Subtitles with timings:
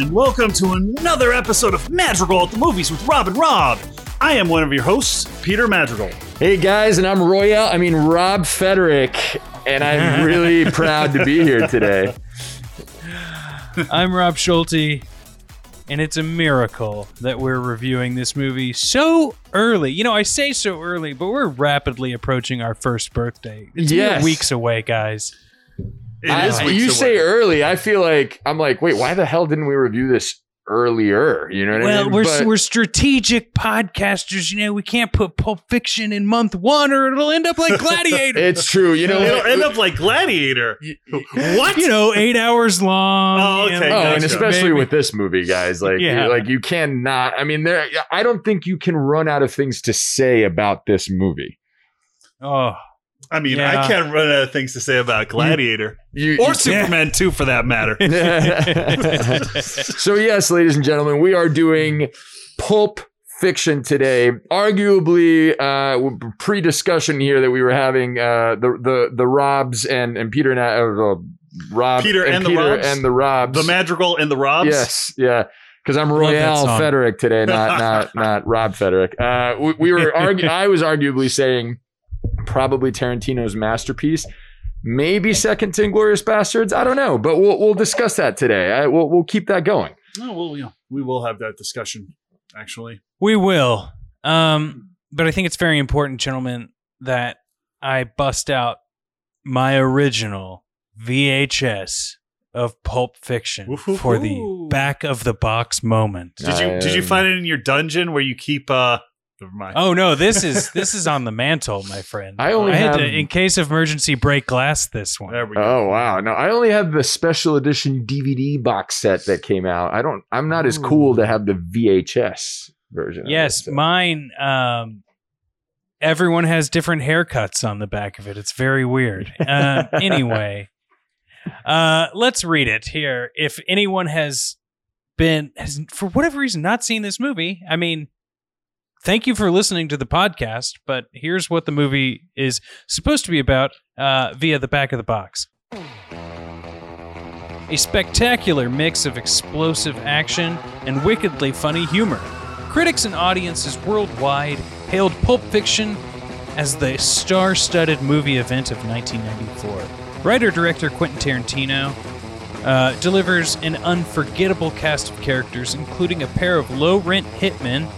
[0.00, 3.78] And welcome to another episode of Madrigal at the Movies with Rob and Rob.
[4.18, 6.08] I am one of your hosts, Peter Madrigal.
[6.38, 7.68] Hey guys, and I'm Royale.
[7.70, 9.14] I mean Rob Federick,
[9.66, 12.14] and I'm really proud to be here today.
[13.90, 15.02] I'm Rob Schulte,
[15.90, 19.92] and it's a miracle that we're reviewing this movie so early.
[19.92, 23.68] You know, I say so early, but we're rapidly approaching our first birthday.
[23.74, 24.24] It's Yes.
[24.24, 25.36] weeks away, guys.
[26.22, 26.94] It I- is weeks you away.
[26.94, 27.64] say early.
[27.64, 30.34] I feel like I'm like, wait, why the hell didn't we review this
[30.68, 31.50] earlier?
[31.50, 31.94] You know what I mean?
[31.96, 34.52] Well, we're But- we're strategic podcasters.
[34.52, 37.78] You know, we can't put Pulp Fiction in month one, or it'll end up like
[37.80, 38.38] Gladiator.
[38.38, 38.92] it's true.
[38.92, 40.78] You know, It'll end up like Gladiator.
[41.32, 41.76] What?
[41.76, 43.40] you know, eight hours long.
[43.40, 44.78] Oh, okay, know, Oh, and especially maybe.
[44.80, 46.26] with this movie, guys, like, Yeah.
[46.28, 47.32] like you cannot.
[47.38, 47.86] I mean, there.
[48.12, 51.58] I don't think you can run out of things to say about this movie.
[52.42, 52.72] Oh,
[53.30, 53.80] I mean, Yeah.
[53.82, 57.30] I can't run out of things to say about Gladiator You, or you- Superman 2
[57.30, 57.96] for that matter.
[59.62, 62.08] so yes, ladies and gentlemen, we are doing
[62.58, 63.00] Pulp
[63.40, 64.32] Fiction today.
[64.50, 70.30] Arguably, uh, pre-discussion here that we were having uh, the the the Robs and and
[70.30, 71.14] Peter and I, uh,
[71.72, 72.86] Rob Peter and the Peter Robs?
[72.86, 73.58] and the Robs.
[73.58, 74.68] the Madrigal and the Robs.
[74.68, 75.44] Yes, yeah.
[75.82, 76.78] Because I'm Royale song.
[76.78, 79.18] Federick today, not not not Rob Federick.
[79.18, 81.78] Uh, we, we were argu- I was arguably saying
[82.46, 84.26] probably Tarantino's masterpiece,
[84.82, 86.72] maybe second to Inglourious Basterds.
[86.72, 88.72] I don't know, but we'll we'll discuss that today.
[88.72, 89.94] I, we'll we'll keep that going.
[90.20, 92.14] Oh, well, yeah, we will have that discussion,
[92.56, 93.00] actually.
[93.20, 93.92] We will.
[94.24, 97.38] Um, but I think it's very important, gentlemen, that
[97.80, 98.78] I bust out
[99.44, 100.64] my original
[101.00, 102.16] VHS
[102.52, 103.96] of Pulp Fiction Woo-hoo-hoo.
[103.96, 106.36] for the back of the box moment.
[106.36, 108.98] Did you did you find it in your dungeon where you keep uh
[109.40, 109.74] never mind.
[109.76, 112.36] Oh no, this is this is on the mantle, my friend.
[112.38, 115.32] I only had to, in case of emergency, break glass this one.
[115.32, 115.62] There we go.
[115.62, 116.20] Oh wow!
[116.20, 119.92] No, I only have the special edition DVD box set that came out.
[119.94, 120.22] I don't.
[120.32, 123.22] I'm not as cool to have the VHS version.
[123.22, 123.72] of it, Yes, so.
[123.72, 124.30] mine.
[124.40, 125.02] Um,
[126.00, 128.36] everyone has different haircuts on the back of it.
[128.36, 129.32] It's very weird.
[129.40, 130.68] Uh, anyway,
[131.64, 133.30] uh, let's read it here.
[133.34, 134.56] If anyone has
[135.18, 138.08] been has for whatever reason not seen this movie, I mean,
[139.02, 140.74] thank you for listening to the podcast.
[140.86, 144.98] But here's what the movie is supposed to be about uh, via the back of
[144.98, 145.46] the box.
[147.68, 152.20] A spectacular mix of explosive action and wickedly funny humor.
[152.68, 155.96] Critics and audiences worldwide hailed Pulp Fiction
[156.56, 160.22] as the star studded movie event of 1994.
[160.24, 161.94] Writer director Quentin Tarantino
[162.64, 167.88] uh, delivers an unforgettable cast of characters, including a pair of low rent hitmen,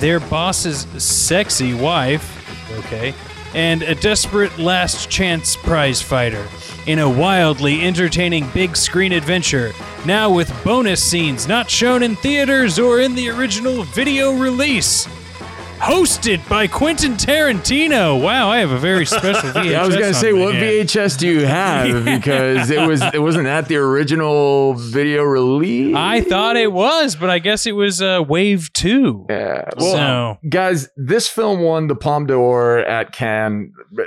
[0.00, 3.14] their boss's sexy wife, okay,
[3.54, 6.46] and a desperate last chance prize fighter
[6.86, 9.72] in a wildly entertaining big screen adventure,
[10.04, 15.08] now with bonus scenes not shown in theaters or in the original video release.
[15.84, 18.18] Hosted by Quentin Tarantino.
[18.18, 19.64] Wow, I have a very special VHS.
[19.70, 20.88] Yeah, I was gonna say, what hand.
[20.88, 22.06] VHS do you have?
[22.06, 25.94] Because it was it wasn't that the original video release.
[25.94, 29.26] I thought it was, but I guess it was uh, Wave Two.
[29.28, 29.68] Yeah.
[29.76, 34.02] Well, so guys, this film won the Palme d'Or at Cannes, uh,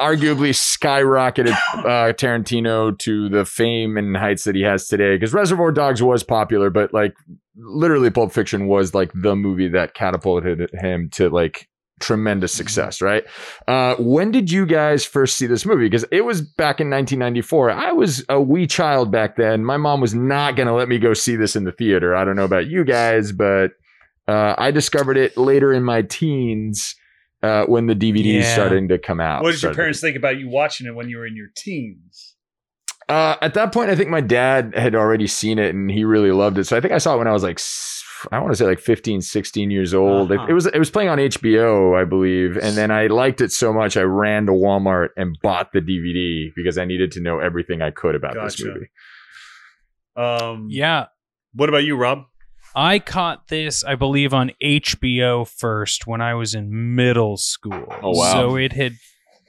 [0.00, 5.14] arguably skyrocketed uh, Tarantino to the fame and heights that he has today.
[5.14, 7.14] Because Reservoir Dogs was popular, but like
[7.56, 11.68] literally, Pulp Fiction was like the movie that catapulted him to like
[12.00, 13.00] tremendous success.
[13.00, 13.24] Right?
[13.68, 15.86] Uh, when did you guys first see this movie?
[15.86, 17.70] Because it was back in 1994.
[17.70, 19.64] I was a wee child back then.
[19.64, 22.16] My mom was not going to let me go see this in the theater.
[22.16, 23.72] I don't know about you guys, but
[24.28, 26.94] uh, I discovered it later in my teens
[27.42, 28.52] uh, when the DVD Yeah.
[28.54, 29.42] starting to come out.
[29.42, 32.31] What did your parents think about you watching it when you were in your teens?
[33.12, 36.32] Uh, at that point, I think my dad had already seen it and he really
[36.32, 36.64] loved it.
[36.64, 37.60] So I think I saw it when I was like,
[38.30, 40.30] I want to say like 15, 16 years old.
[40.32, 40.46] It- Uh-huh.
[40.48, 42.56] It was it was playing on HBO, I believe.
[42.56, 46.50] And then I liked it so much, I ran to Walmart and bought the DVD
[46.56, 48.86] because I needed to know everything I could about this movie.
[50.16, 51.06] Um, yeah,
[51.54, 52.24] What about you, Rob?
[52.74, 57.84] I caught this, I believe, on HBO first when I was in middle school.
[58.02, 58.32] Oh, wow.
[58.32, 58.92] So it had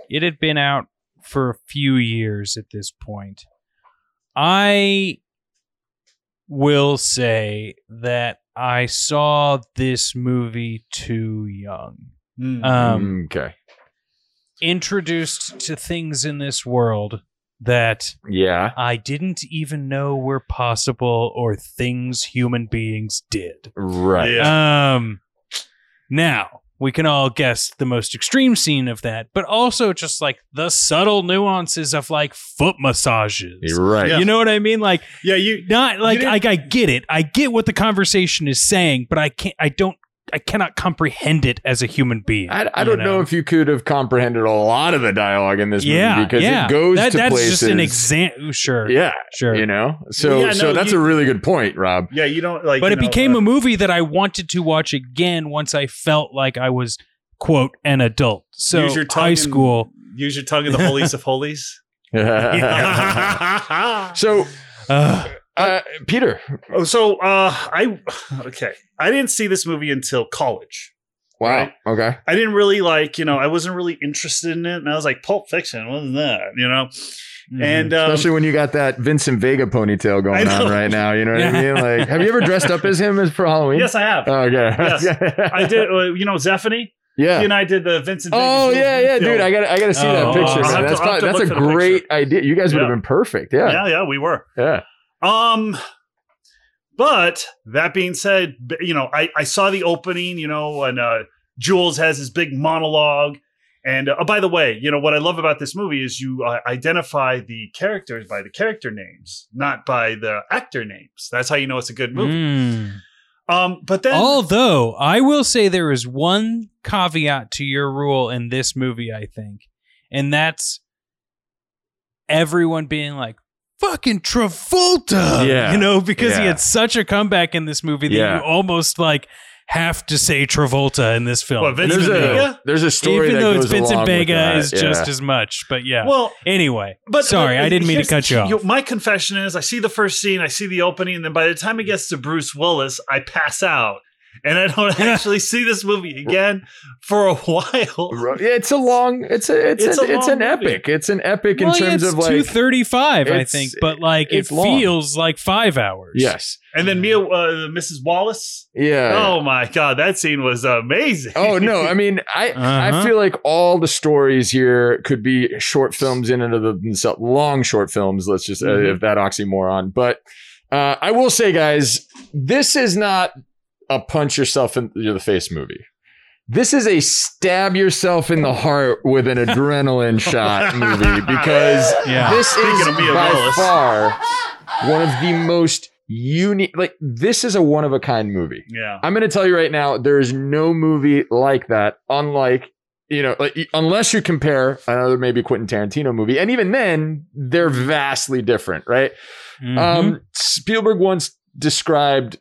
[0.10, 0.88] it had been out
[1.22, 3.46] for a few years at this point.
[4.36, 5.18] I
[6.48, 11.98] will say that I saw this movie too young.
[12.38, 12.64] Hmm.
[12.64, 13.56] Um, okay.
[14.62, 17.22] introduced to things in this world
[17.62, 18.72] that Yeah.
[18.78, 23.72] I didn't even know were possible or things human beings did.
[23.76, 24.34] Right.
[24.34, 24.96] Yeah.
[24.96, 25.22] Um
[26.10, 30.40] now we can all guess the most extreme scene of that, but also just like
[30.54, 33.58] the subtle nuances of like foot massages.
[33.62, 34.10] You're right.
[34.10, 34.20] Yeah.
[34.20, 34.80] You know what I mean?
[34.80, 35.66] Like Yeah, you.
[35.68, 37.06] not like didn't- like I get it.
[37.10, 39.56] I get what the conversation is saying, but I can't.
[39.60, 39.98] I don't.
[40.32, 42.50] I cannot comprehend it as a human being.
[42.50, 43.20] I, I don't know?
[43.20, 46.44] if you could have comprehended a lot of the dialogue in this yeah, movie because
[46.44, 46.66] yeah.
[46.66, 47.60] it goes that, to that's places.
[47.60, 48.52] just an example.
[48.54, 49.54] Sure, Yeah, sure.
[49.54, 49.98] you know.
[50.12, 52.08] So Yeah, so that's you- a really good point, Rob.
[52.14, 52.80] Yeah, you don't like.
[52.82, 55.88] but it know, became uh, a movie that I wanted to watch again once I
[55.88, 56.98] felt like I was
[57.40, 58.46] quote an adult.
[58.52, 59.92] So use your tongue high in- school.
[60.16, 61.82] Use your tongue in the holies of holies.
[62.14, 62.22] so,
[64.90, 65.30] Ugh.
[65.58, 66.40] uh, Peter,
[66.74, 68.00] Oh, so uh, I
[68.46, 68.74] okay.
[69.04, 70.94] I didn't see this movie until college.
[71.40, 71.74] wow, Right.
[71.86, 74.96] okay, I didn't really like, you know, I wasn't really interested in it, and I
[74.96, 76.52] was like, Pulp Fiction, what's that?
[76.56, 76.90] You know,
[77.62, 81.12] and um, especially when you got that Vincent Vega ponytail going on right now.
[81.12, 81.76] You know what I mean?
[81.76, 83.80] Like, have you ever dressed up as him as for Halloween?
[83.80, 84.28] yes, I have.
[84.28, 84.76] Oh, okay.
[84.80, 85.06] Yes.
[85.54, 85.92] I did.
[85.92, 86.94] Uh, you know, Zephany.
[87.18, 87.40] Yeah.
[87.40, 88.34] He and I did the Vincent.
[88.34, 88.44] Vega.
[88.44, 89.32] Oh Vegas yeah, yeah, film.
[89.34, 89.42] dude!
[89.42, 90.62] I got, I got to see that Oh, picture.
[90.62, 90.64] Man.
[90.72, 92.42] have to- That's, probably, that's a great idea.
[92.42, 93.54] You guys would have been perfect.
[93.54, 94.46] Yeah, yeah, yeah, we were.
[94.58, 94.84] yeah.
[95.22, 95.78] Um,
[96.98, 100.38] but that being said, you know, I I saw the opening.
[100.38, 101.24] You know, and uh,
[101.58, 103.38] Jules has his big monologue.
[103.86, 106.22] And uh, oh, by the way, you know what I love about this movie is
[106.22, 111.28] you uh, identify the characters by the character names, not by the actor names.
[111.32, 112.34] That's how you know it's a good movie.
[112.34, 113.02] Mm.
[113.50, 118.48] Um, but then Although I will say there is one caveat to your rule in
[118.48, 119.68] this movie, I think,
[120.10, 120.80] and that's
[122.30, 123.36] everyone being like,
[123.84, 125.48] fucking Travolta.
[125.48, 125.72] Yeah.
[125.72, 128.38] You know, because he had such a comeback in this movie that Yeah.
[128.38, 129.28] you almost like
[129.68, 131.64] have to say Travolta in this film.
[131.64, 132.60] What, Vincent There's a Vega?
[132.66, 134.56] there's a story Even that though it's goes Vincent Vega that.
[134.58, 134.80] is Yeah.
[134.82, 135.66] just as much.
[135.70, 136.06] But yeah.
[136.06, 136.98] well, anyway.
[137.08, 138.64] But Sorry, but I didn't mean to here's cut the- you off.
[138.64, 141.48] my confession is, I see the first scene, I see the opening, and then by
[141.48, 144.00] the time it gets to Bruce Willis, I pass out,
[144.44, 146.66] and I don't actually see this movie again
[147.02, 148.10] for a while.
[148.40, 149.26] It's a long.
[149.30, 149.72] It's a.
[149.72, 150.74] It's, It's a, a it's long an movie.
[150.74, 150.90] epic.
[150.90, 152.30] It's an epic in well, yeah, terms it's of like.
[152.30, 154.80] 235, I think, but like it it's long.
[154.80, 156.14] feels like five hours.
[156.16, 156.58] Yes.
[156.76, 157.98] And then Mia, uh, Mrs.
[158.04, 158.68] Wallace.
[158.74, 159.14] Yeah.
[159.16, 161.34] Oh my god, that scene was amazing.
[161.36, 161.84] Oh no!
[161.84, 163.04] I mean, I I Uh-huh.
[163.04, 167.62] feel like all the stories here could be short films in and of themselves, long
[167.64, 168.28] short films.
[168.28, 168.96] Let's just uh, Mhm.
[168.96, 169.94] if that oxymoron.
[169.94, 170.20] But
[170.72, 173.32] uh, I will say, guys, this is not
[173.90, 175.84] a punch yourself in the face movie.
[176.48, 182.30] This is a stab yourself in the heart with an adrenaline shot movie because Yeah.
[182.32, 182.72] this Speaking
[183.06, 184.10] is by far
[184.90, 186.76] one of the most unique.
[186.78, 188.64] Like this is a one of a kind movie.
[188.70, 189.00] yeah.
[189.04, 191.96] I'm going to tell you right now, there is no movie like that.
[192.10, 192.70] Unlike,
[193.10, 197.70] you know, like, unless you compare another maybe Quentin Tarantino movie, and even then, they're
[197.70, 199.12] vastly different, right?
[199.64, 199.78] Mhm.
[199.78, 202.38] Um, Spielberg once described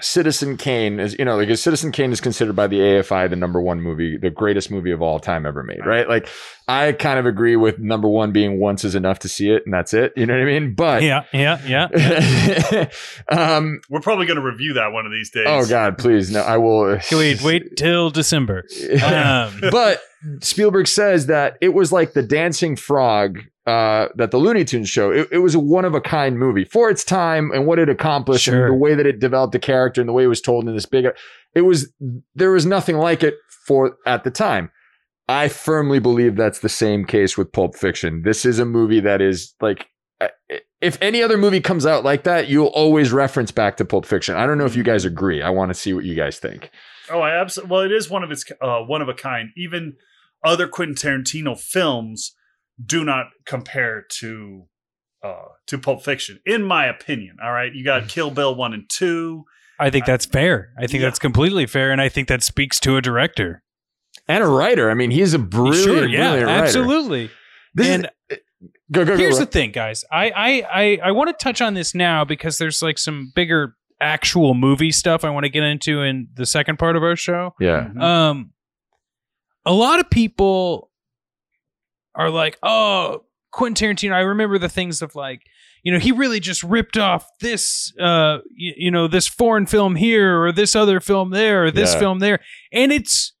[0.00, 3.60] Citizen Kane is, you know, like Citizen Kane is considered by the AFI the number
[3.60, 6.08] one movie, the greatest movie of all time ever made, right?
[6.08, 6.28] Like,
[6.68, 9.74] I kind of agree with number one being once is enough to see it, and
[9.74, 10.12] that's it.
[10.16, 10.74] You know what I mean?
[10.74, 12.88] But yeah, yeah, yeah.
[13.28, 15.46] um, We're probably going to review that one of these days.
[15.48, 16.42] oh God, please no!
[16.42, 16.98] I will.
[17.10, 18.66] Wait, wait till December.
[19.10, 20.00] Um, but
[20.40, 25.10] Spielberg says that it was like the dancing frog uh, that the Looney Tunes show.
[25.10, 27.88] It, it was a one of a kind movie for its time and what it
[27.88, 28.66] accomplished Sure.
[28.66, 30.74] and the way that it developed the character and the way it was told in
[30.74, 31.06] this big.
[31.54, 31.92] It was
[32.34, 33.34] there was nothing like it
[33.66, 34.70] for at the time.
[35.28, 38.22] I firmly believe that's the same case with Pulp Fiction.
[38.22, 39.86] This is a movie that is like.
[40.20, 40.28] uh,
[40.80, 44.34] If any other movie comes out like that, you'll always reference back to Pulp Fiction.
[44.34, 45.40] I don't know if you guys agree.
[45.42, 46.70] I want to see what you guys think.
[47.10, 47.70] Oh, I absolutely.
[47.72, 49.50] Well, it is one of its uh, one of a kind.
[49.56, 49.94] Even
[50.44, 52.34] other Quentin Tarantino films
[52.84, 54.66] do not compare to
[55.22, 55.34] uh,
[55.66, 57.36] to Pulp Fiction, in my opinion.
[57.42, 59.44] All right, you got Kill Bill one and two.
[59.78, 60.70] I think that's fair.
[60.78, 61.06] I think Yeah.
[61.08, 63.62] that's completely fair, and I think that speaks to a director.
[64.28, 64.90] And a writer.
[64.90, 66.62] I mean, he's a brilliant, sure, yeah, brilliant writer.
[66.64, 67.30] absolutely.
[67.74, 68.08] This is- and
[68.92, 69.16] Go, go, go.
[69.16, 70.04] here's Ro- the thing, guys.
[70.12, 73.74] I I I, I want to touch on this now because there's like some bigger
[74.00, 77.54] actual movie stuff I want to get into in the second part of our show.
[77.60, 77.88] yeah.
[77.94, 78.02] Mhm.
[78.02, 78.50] Um,
[79.66, 80.90] a lot of people
[82.14, 85.42] are like, "Oh, Quentin Tarantino." I remember the things of like,
[85.82, 89.96] you know, he really just ripped off this, uh, you, you know, this foreign film
[89.96, 92.00] here or this other film there or this Yeah.
[92.00, 92.40] film there,
[92.72, 93.34] and it's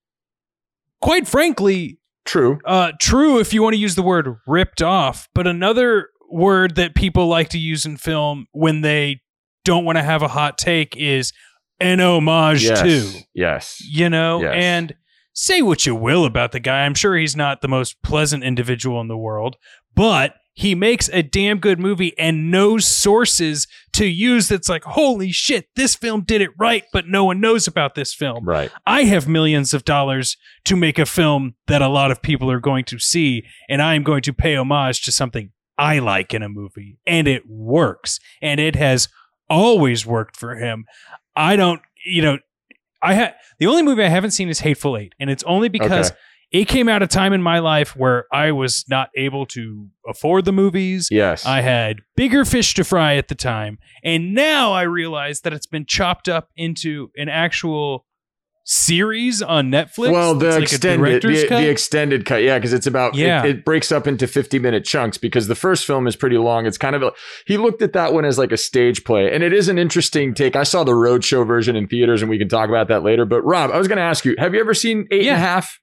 [1.00, 2.58] quite frankly True.
[2.66, 6.94] uh, true if you want to use the word ripped off, but another word that
[6.94, 9.20] people like to use in film when they
[9.64, 11.32] don't want to have a hot take is
[11.80, 12.82] an homage Yes.
[12.82, 13.78] to, Yes.
[13.88, 14.54] you know, Yes.
[14.56, 14.94] and
[15.32, 16.84] say what you will about the guy.
[16.84, 19.56] I'm sure he's not the most pleasant individual in the world,
[19.94, 25.30] but he makes a damn good movie and knows sources to use that's like, holy
[25.32, 28.44] shit, this film did it right, but no one knows about this film.
[28.44, 28.70] Right.
[28.86, 32.60] I have millions of dollars to make a film that a lot of people are
[32.60, 36.42] going to see, and I am going to pay homage to something I like in
[36.42, 36.98] a movie.
[37.06, 38.18] And it works.
[38.42, 39.08] And it has
[39.50, 40.86] always worked for him.
[41.36, 42.38] I don't, you know,
[43.02, 46.10] I had the only movie I haven't seen is Hateful Eight, and it's only because
[46.10, 46.18] Okay.
[46.52, 50.44] it came out a time in my life where I was not able to afford
[50.44, 51.08] the movies.
[51.10, 51.44] Yes.
[51.46, 55.66] I had bigger fish to fry at the time, and now I realize that it's
[55.66, 58.04] been chopped up into an actual
[58.70, 60.12] series on Netflix.
[60.12, 63.42] well, the like extended, the, extended cut, yeah, because it's about Yeah.
[63.44, 66.66] it, it breaks up into fifty minute chunks because the first film is pretty long.
[66.66, 67.12] It's kind of a,
[67.46, 70.34] he looked at that one as like a stage play, and it is an interesting
[70.34, 70.54] take.
[70.54, 73.24] I saw the roadshow version in theaters, and we can talk about that later.
[73.24, 75.38] But Rob, I was going to ask you, have you ever seen Eight and a
[75.38, 75.80] Half?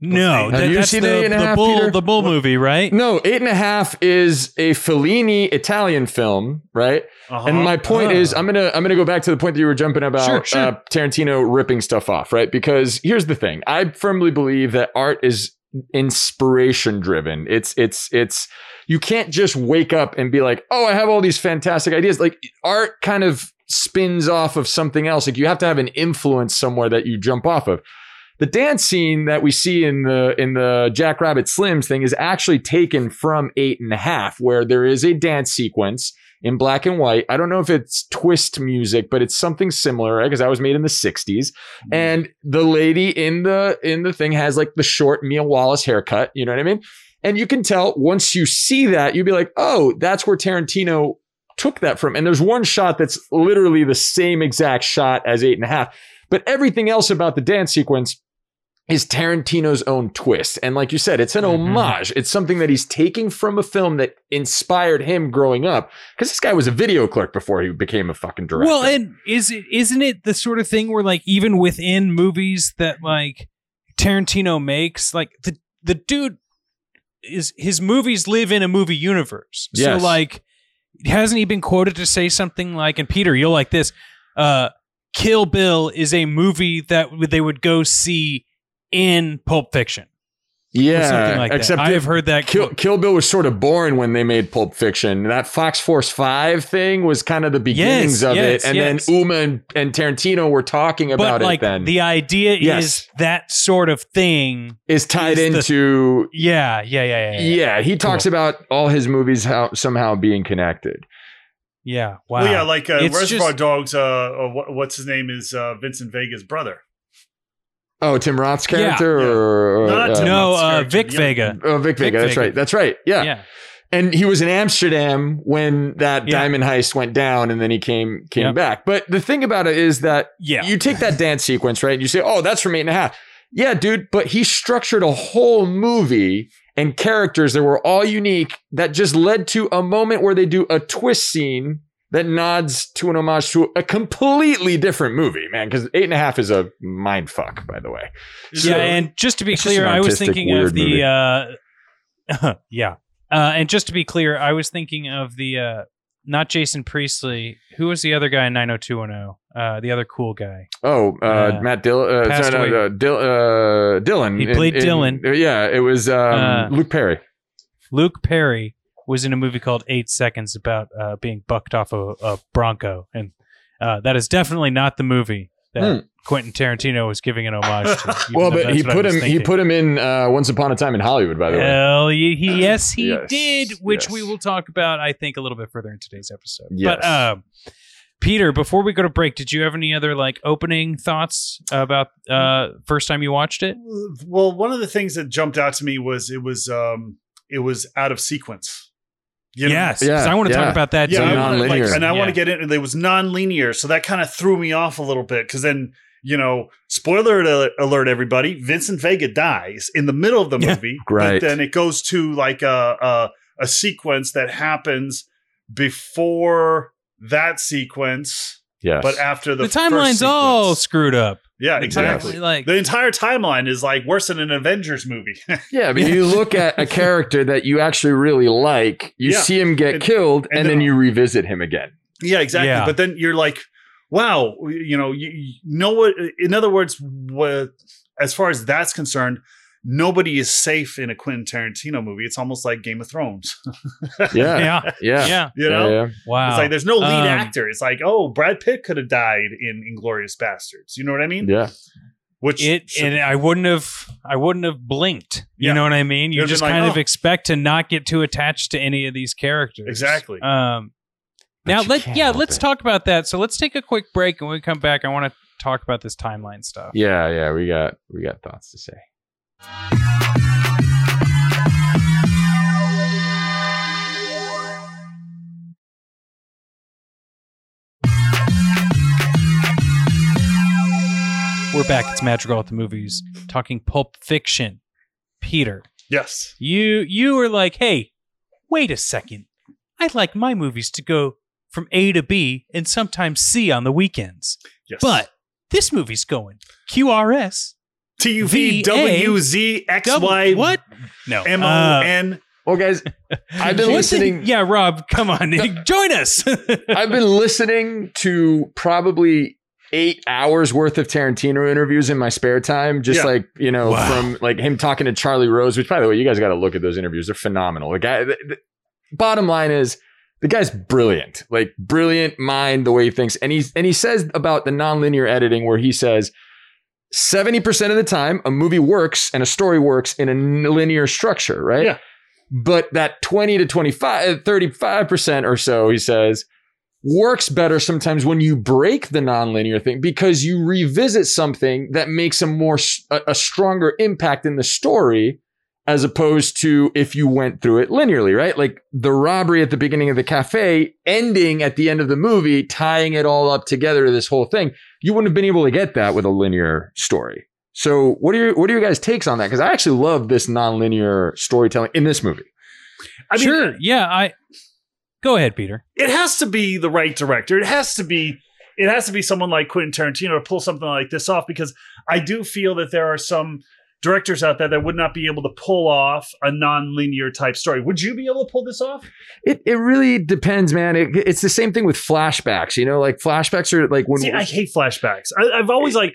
[0.00, 1.90] No, Have that- you that's seen the, Eight and a the Half, bull, Peter?
[1.90, 2.92] the bull movie, right?
[2.92, 7.04] No, Eight and a Half is a Fellini Italian film, right?
[7.30, 7.46] Uh-huh.
[7.48, 8.16] And my point Ah.
[8.16, 10.24] is, I'm gonna I'm gonna go back to the point that you were jumping about
[10.26, 10.60] Sure, sure.
[10.60, 12.50] Uh, Tarantino ripping stuff off, right?
[12.52, 15.52] Because here's the thing: I firmly believe that art is
[15.94, 17.46] inspiration driven.
[17.48, 18.48] It's it's it's
[18.86, 22.20] you can't just wake up and be like, oh, I have all these fantastic ideas.
[22.20, 25.26] Like art kind of spins off of something else.
[25.26, 27.80] Like you have to have an influence somewhere that you jump off of.
[28.38, 32.14] The dance scene that we see in the in the Jack Rabbit Slims thing is
[32.18, 36.12] actually taken from Eight and a Half, where there is a dance sequence
[36.42, 37.24] in black and white.
[37.28, 40.26] I don't know if it's twist music, but it's something similar, right?
[40.26, 41.24] Because that was made in the 60s.
[41.26, 41.94] Mm-hmm.
[41.94, 46.30] And the lady in the in the thing has like the short Mia Wallace haircut.
[46.34, 46.82] You know what I mean?
[47.22, 51.14] And you can tell once you see that, you'd be like, oh, that's where Tarantino
[51.56, 52.14] took that from.
[52.14, 55.96] And there's one shot that's literally the same exact shot as eight and a half.
[56.28, 58.20] But everything else about the dance sequence
[58.88, 60.58] is Tarantino's own twist.
[60.62, 61.70] And like you said, it's an Mhm.
[61.70, 62.12] homage.
[62.14, 65.90] It's something that he's taking from a film that inspired him growing up.
[66.14, 68.70] Because this guy was a video clerk before he became a fucking director.
[68.72, 72.74] Well, and is it isn't it the sort of thing where like even within movies
[72.78, 73.48] that like
[73.98, 76.36] Tarantino makes, like the the dude
[77.24, 79.68] is his movies live in a movie universe.
[79.72, 80.00] Yes.
[80.00, 80.42] So like
[81.04, 83.92] hasn't he been quoted to say something like and Peter, you'll like this,
[84.36, 84.68] uh
[85.12, 88.44] Kill Bill is a movie that they would go see
[88.92, 90.04] in Pulp Fiction.
[90.76, 91.86] Or yeah, something like except that.
[91.86, 94.74] I have heard that Kill, Kill Bill was sort of born when they made Pulp
[94.74, 95.22] Fiction.
[95.22, 98.68] That Fox Force 5 thing was kind of the beginnings Yes, of yes, it.
[98.68, 99.06] And yes.
[99.06, 101.84] then Uma and, and Tarantino were talking about but like it then.
[101.86, 102.84] the idea Yes.
[102.84, 104.76] is that sort of thing.
[104.86, 107.40] is tied is the- into Yeah, yeah, yeah, yeah.
[107.40, 107.56] Yeah.
[107.56, 111.06] Yeah, he talks about all his movies how somehow being connected.
[111.84, 112.42] yeah wow.
[112.42, 113.94] Well, yeah, like uh, It's Reservoir just- Dogs.
[113.94, 116.80] Uh, uh, what, what's his name is uh, Vincent Vega's brother.
[118.02, 119.26] Oh, Tim Roth's Yeah, character, yeah.
[119.26, 121.58] or, or, Not uh, no, uh, character, Vic the Vega.
[121.64, 122.18] oh, Vic Vega.
[122.18, 122.40] Vic That's Vega.
[122.40, 122.54] right.
[122.54, 122.96] That's right.
[123.06, 123.22] Yeah.
[123.22, 123.42] Yeah.
[123.92, 126.40] and he was in Amsterdam when that Yeah.
[126.40, 128.54] diamond heist went down, and then he came came Yep.
[128.56, 128.84] back.
[128.84, 130.64] But the thing about it is that Yeah.
[130.66, 131.92] you take that dance sequence, right?
[131.92, 133.16] And you say, "Oh, that's from eight and a half."
[133.52, 134.08] Yeah, dude.
[134.10, 139.46] But he structured a whole movie and characters that were all unique that just led
[139.48, 141.78] to a moment where they do a twist scene
[142.12, 145.68] that nods to an homage to a completely different movie, man.
[145.68, 148.10] Because eight and a half is a mind fuck, by the way.
[148.54, 152.96] So- yeah, and just to be clear, an I was thinking of the uh yeah.
[153.30, 155.82] Uh and just to be clear, I was thinking of the uh
[156.24, 157.58] not Jason Priestley.
[157.76, 159.34] Who was the other guy in 90210?
[159.60, 160.68] Uh the other cool guy.
[160.84, 162.88] Oh, uh, Uh, Matt Dill, uh, sorry, no, uh,
[164.00, 164.38] Dylan.
[164.38, 165.20] He played Dylan.
[165.36, 167.18] Yeah, it was um, Luke Perry.
[167.90, 168.75] Luke Perry
[169.06, 173.06] was in a movie called 8 Seconds about uh being bucked off a, a Bronco
[173.14, 173.32] and
[173.80, 176.06] uh that is definitely not the movie that Hmm.
[176.26, 178.10] Quentin Tarantino was giving an homage to.
[178.30, 179.20] even Well, though but that's he what I put was him.
[179.20, 179.46] He thinking.
[179.46, 181.38] put him in uh, Once Upon a Time in Hollywood.
[181.38, 181.64] By the way.
[181.64, 184.10] Hell, he, he yes, he Yes, did, which yes.
[184.10, 186.66] we will talk about, I think, a little bit further in today's episode.
[186.72, 186.96] Yes.
[186.96, 187.44] But um,
[188.20, 192.08] Peter, before we go to break, did you have any other like opening thoughts about
[192.28, 193.76] uh first time you watched it?
[194.26, 197.60] Well, one of the things that jumped out to me was it was um, it
[197.60, 198.85] was out of sequence.
[199.56, 199.74] You know?
[199.74, 200.60] yes, Yeah, 'cause I want to yeah.
[200.64, 201.36] talk about that Yeah, too.
[201.38, 202.70] I like, and I want to get in.
[202.70, 205.92] It was non-linear, so that kind of threw me off a little bit because then
[206.22, 210.74] you know, spoiler alert, alert, everybody, Vincent Vega dies in the middle of the Yeah.
[210.74, 211.40] movie, Right.
[211.40, 215.28] but then it goes to like a, a a sequence that happens
[215.72, 216.92] before
[217.30, 219.00] that sequence, Yes.
[219.02, 221.40] but after the the, timeline's all screwed up.
[221.58, 222.32] Yeah, The exactly.
[222.34, 225.36] timeline, Like The entire timeline is like worse than an Avengers movie.
[225.72, 229.40] yeah, but you look at a character that you actually really like, you Yeah.
[229.40, 231.92] see him get And- killed, and, and then then- you revisit him again.
[232.22, 232.68] Yeah, exactly.
[232.68, 232.84] Yeah.
[232.86, 233.58] But then you're like,
[234.10, 236.14] wow, you know, you, you know what?
[236.38, 237.70] In other words, what
[238.20, 239.38] as far as that's concerned,
[239.88, 242.24] nobody is safe in a Quentin Tarantino movie.
[242.24, 243.54] It's almost like Game of Thrones.
[244.34, 244.58] Yeah.
[244.58, 244.90] Yeah.
[245.00, 245.26] Yeah.
[245.26, 245.50] Yeah.
[245.56, 246.10] You know, Yeah, yeah.
[246.26, 246.48] Wow.
[246.50, 247.68] it's like there's no lead Um, actor.
[247.68, 250.96] It's like, oh, Brad Pitt could have died in Inglourious Basterds.
[250.96, 251.48] You know what I mean?
[251.48, 251.68] Yeah.
[252.40, 253.88] Which it should- and I wouldn't have
[254.28, 255.46] I wouldn't have blinked.
[255.56, 255.74] You Yeah.
[255.74, 256.32] know what I mean?
[256.32, 258.78] You You'd just been like, kind of "Oh." expect to not get too attached to
[258.80, 259.86] any of these characters.
[259.88, 260.40] Exactly.
[260.42, 260.92] Um
[261.64, 262.60] But now let yeah, let's it.
[262.60, 263.26] talk about that.
[263.28, 265.82] So let's take a quick break and when we come back I want to talk
[265.82, 266.90] about this timeline stuff.
[266.94, 268.98] Yeah, yeah, we got we got thoughts to say.
[281.76, 282.06] We're back.
[282.10, 284.80] It's Madrigal at the movies talking Pulp Fiction.
[285.42, 286.54] Peter, yes.
[286.58, 288.12] you you were like, "Hey,
[288.70, 289.44] wait a second.
[290.00, 291.36] I'd like my movies to go
[291.68, 294.56] from A to B and sometimes C on the weekends.
[294.88, 295.00] Yes.
[295.02, 295.30] But
[295.70, 296.58] this movie's going
[296.90, 297.74] QRS
[298.20, 300.80] T U V V A W Z X double- Y what?
[301.28, 301.42] No.
[301.42, 303.02] M O Uh, Well, guys,
[303.52, 304.44] I've been what's the- listening.
[304.44, 305.52] yeah, Rob, come on.
[305.84, 306.44] Join us.
[306.88, 309.56] I've been listening to probably
[309.92, 313.26] eight hours worth of Tarantino interviews in my spare time, just Yeah.
[313.26, 314.08] like you know, Wow.
[314.08, 315.76] from like him talking to Charlie Rose.
[315.76, 317.92] Which, by the way, you guys got to look at those interviews; they're phenomenal.
[317.92, 318.24] The guy.
[318.24, 318.58] The, the-
[319.12, 319.98] bottom line is.
[320.42, 323.36] The guy's brilliant, like brilliant mind, the way he thinks.
[323.36, 326.30] And he's and he says about the nonlinear editing where he says
[327.16, 330.34] 70% of the time a movie works and a story works in a
[330.68, 331.86] linear structure, right?
[331.86, 331.98] Yeah.
[332.50, 336.44] But that 20 to 25, 35% or so, he says,
[337.02, 342.42] works better sometimes when you break the nonlinear thing because you revisit something that makes
[342.42, 342.78] a more
[343.10, 345.40] a, a stronger impact in the story
[345.86, 348.58] as opposed to if you went through it linearly, right?
[348.58, 352.16] Like the robbery at the beginning of the cafe, ending at the end of the
[352.16, 354.72] movie, tying it all up together to this whole thing.
[355.06, 357.46] You wouldn't have been able to get that with a linear story.
[357.74, 359.44] So, what are your what are your guys' takes on that?
[359.46, 362.42] Because I actually love this nonlinear storytelling in this movie.
[363.30, 363.76] I mean, sure.
[363.78, 364.32] Yeah, I
[365.22, 365.84] Go ahead, Peter.
[365.94, 367.56] it has to be the right director.
[367.56, 368.40] It has to be
[368.76, 371.72] it has to be someone like Quentin Tarantino to pull something like this off because
[372.10, 373.60] I do feel that there are some
[374.02, 377.80] directors out there that would not be able to pull off a non-linear type story.
[377.80, 379.04] Would you be able to pull this off?
[379.44, 380.96] It it really depends, man.
[380.96, 382.76] It, it's the same thing with flashbacks.
[382.76, 385.30] You know, like flashbacks are like when See, I hate flashbacks.
[385.38, 386.14] I, I've always like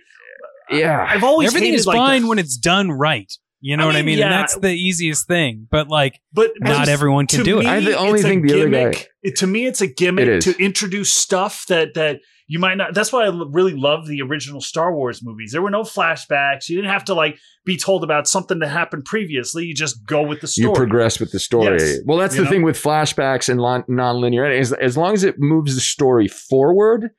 [0.69, 1.05] yeah.
[1.09, 3.31] I've always Everything hated, is like, fine the- when it's done right.
[3.63, 4.17] You know I what I mean, mean?
[4.19, 4.25] yeah.
[4.25, 5.67] And that's the easiest thing.
[5.69, 7.63] But like but not everyone can to do it.
[7.63, 9.07] me, I the only thing the other guy- gimmick.
[9.21, 10.43] It- to me, it's a gimmick It is.
[10.45, 12.93] to introduce stuff that that you might not.
[12.93, 15.53] That's why I really love the original Star Wars movies.
[15.53, 16.67] There were no flashbacks.
[16.67, 19.63] You didn't have to like be told about something that happened previously.
[19.65, 20.67] You just go with the story.
[20.69, 21.77] You progress with the story.
[21.79, 21.99] Yes.
[22.05, 22.51] Well, that's You the know?
[22.51, 24.61] thing with flashbacks and lon- non-linear editing.
[24.61, 27.11] As, as long as it moves the story forward,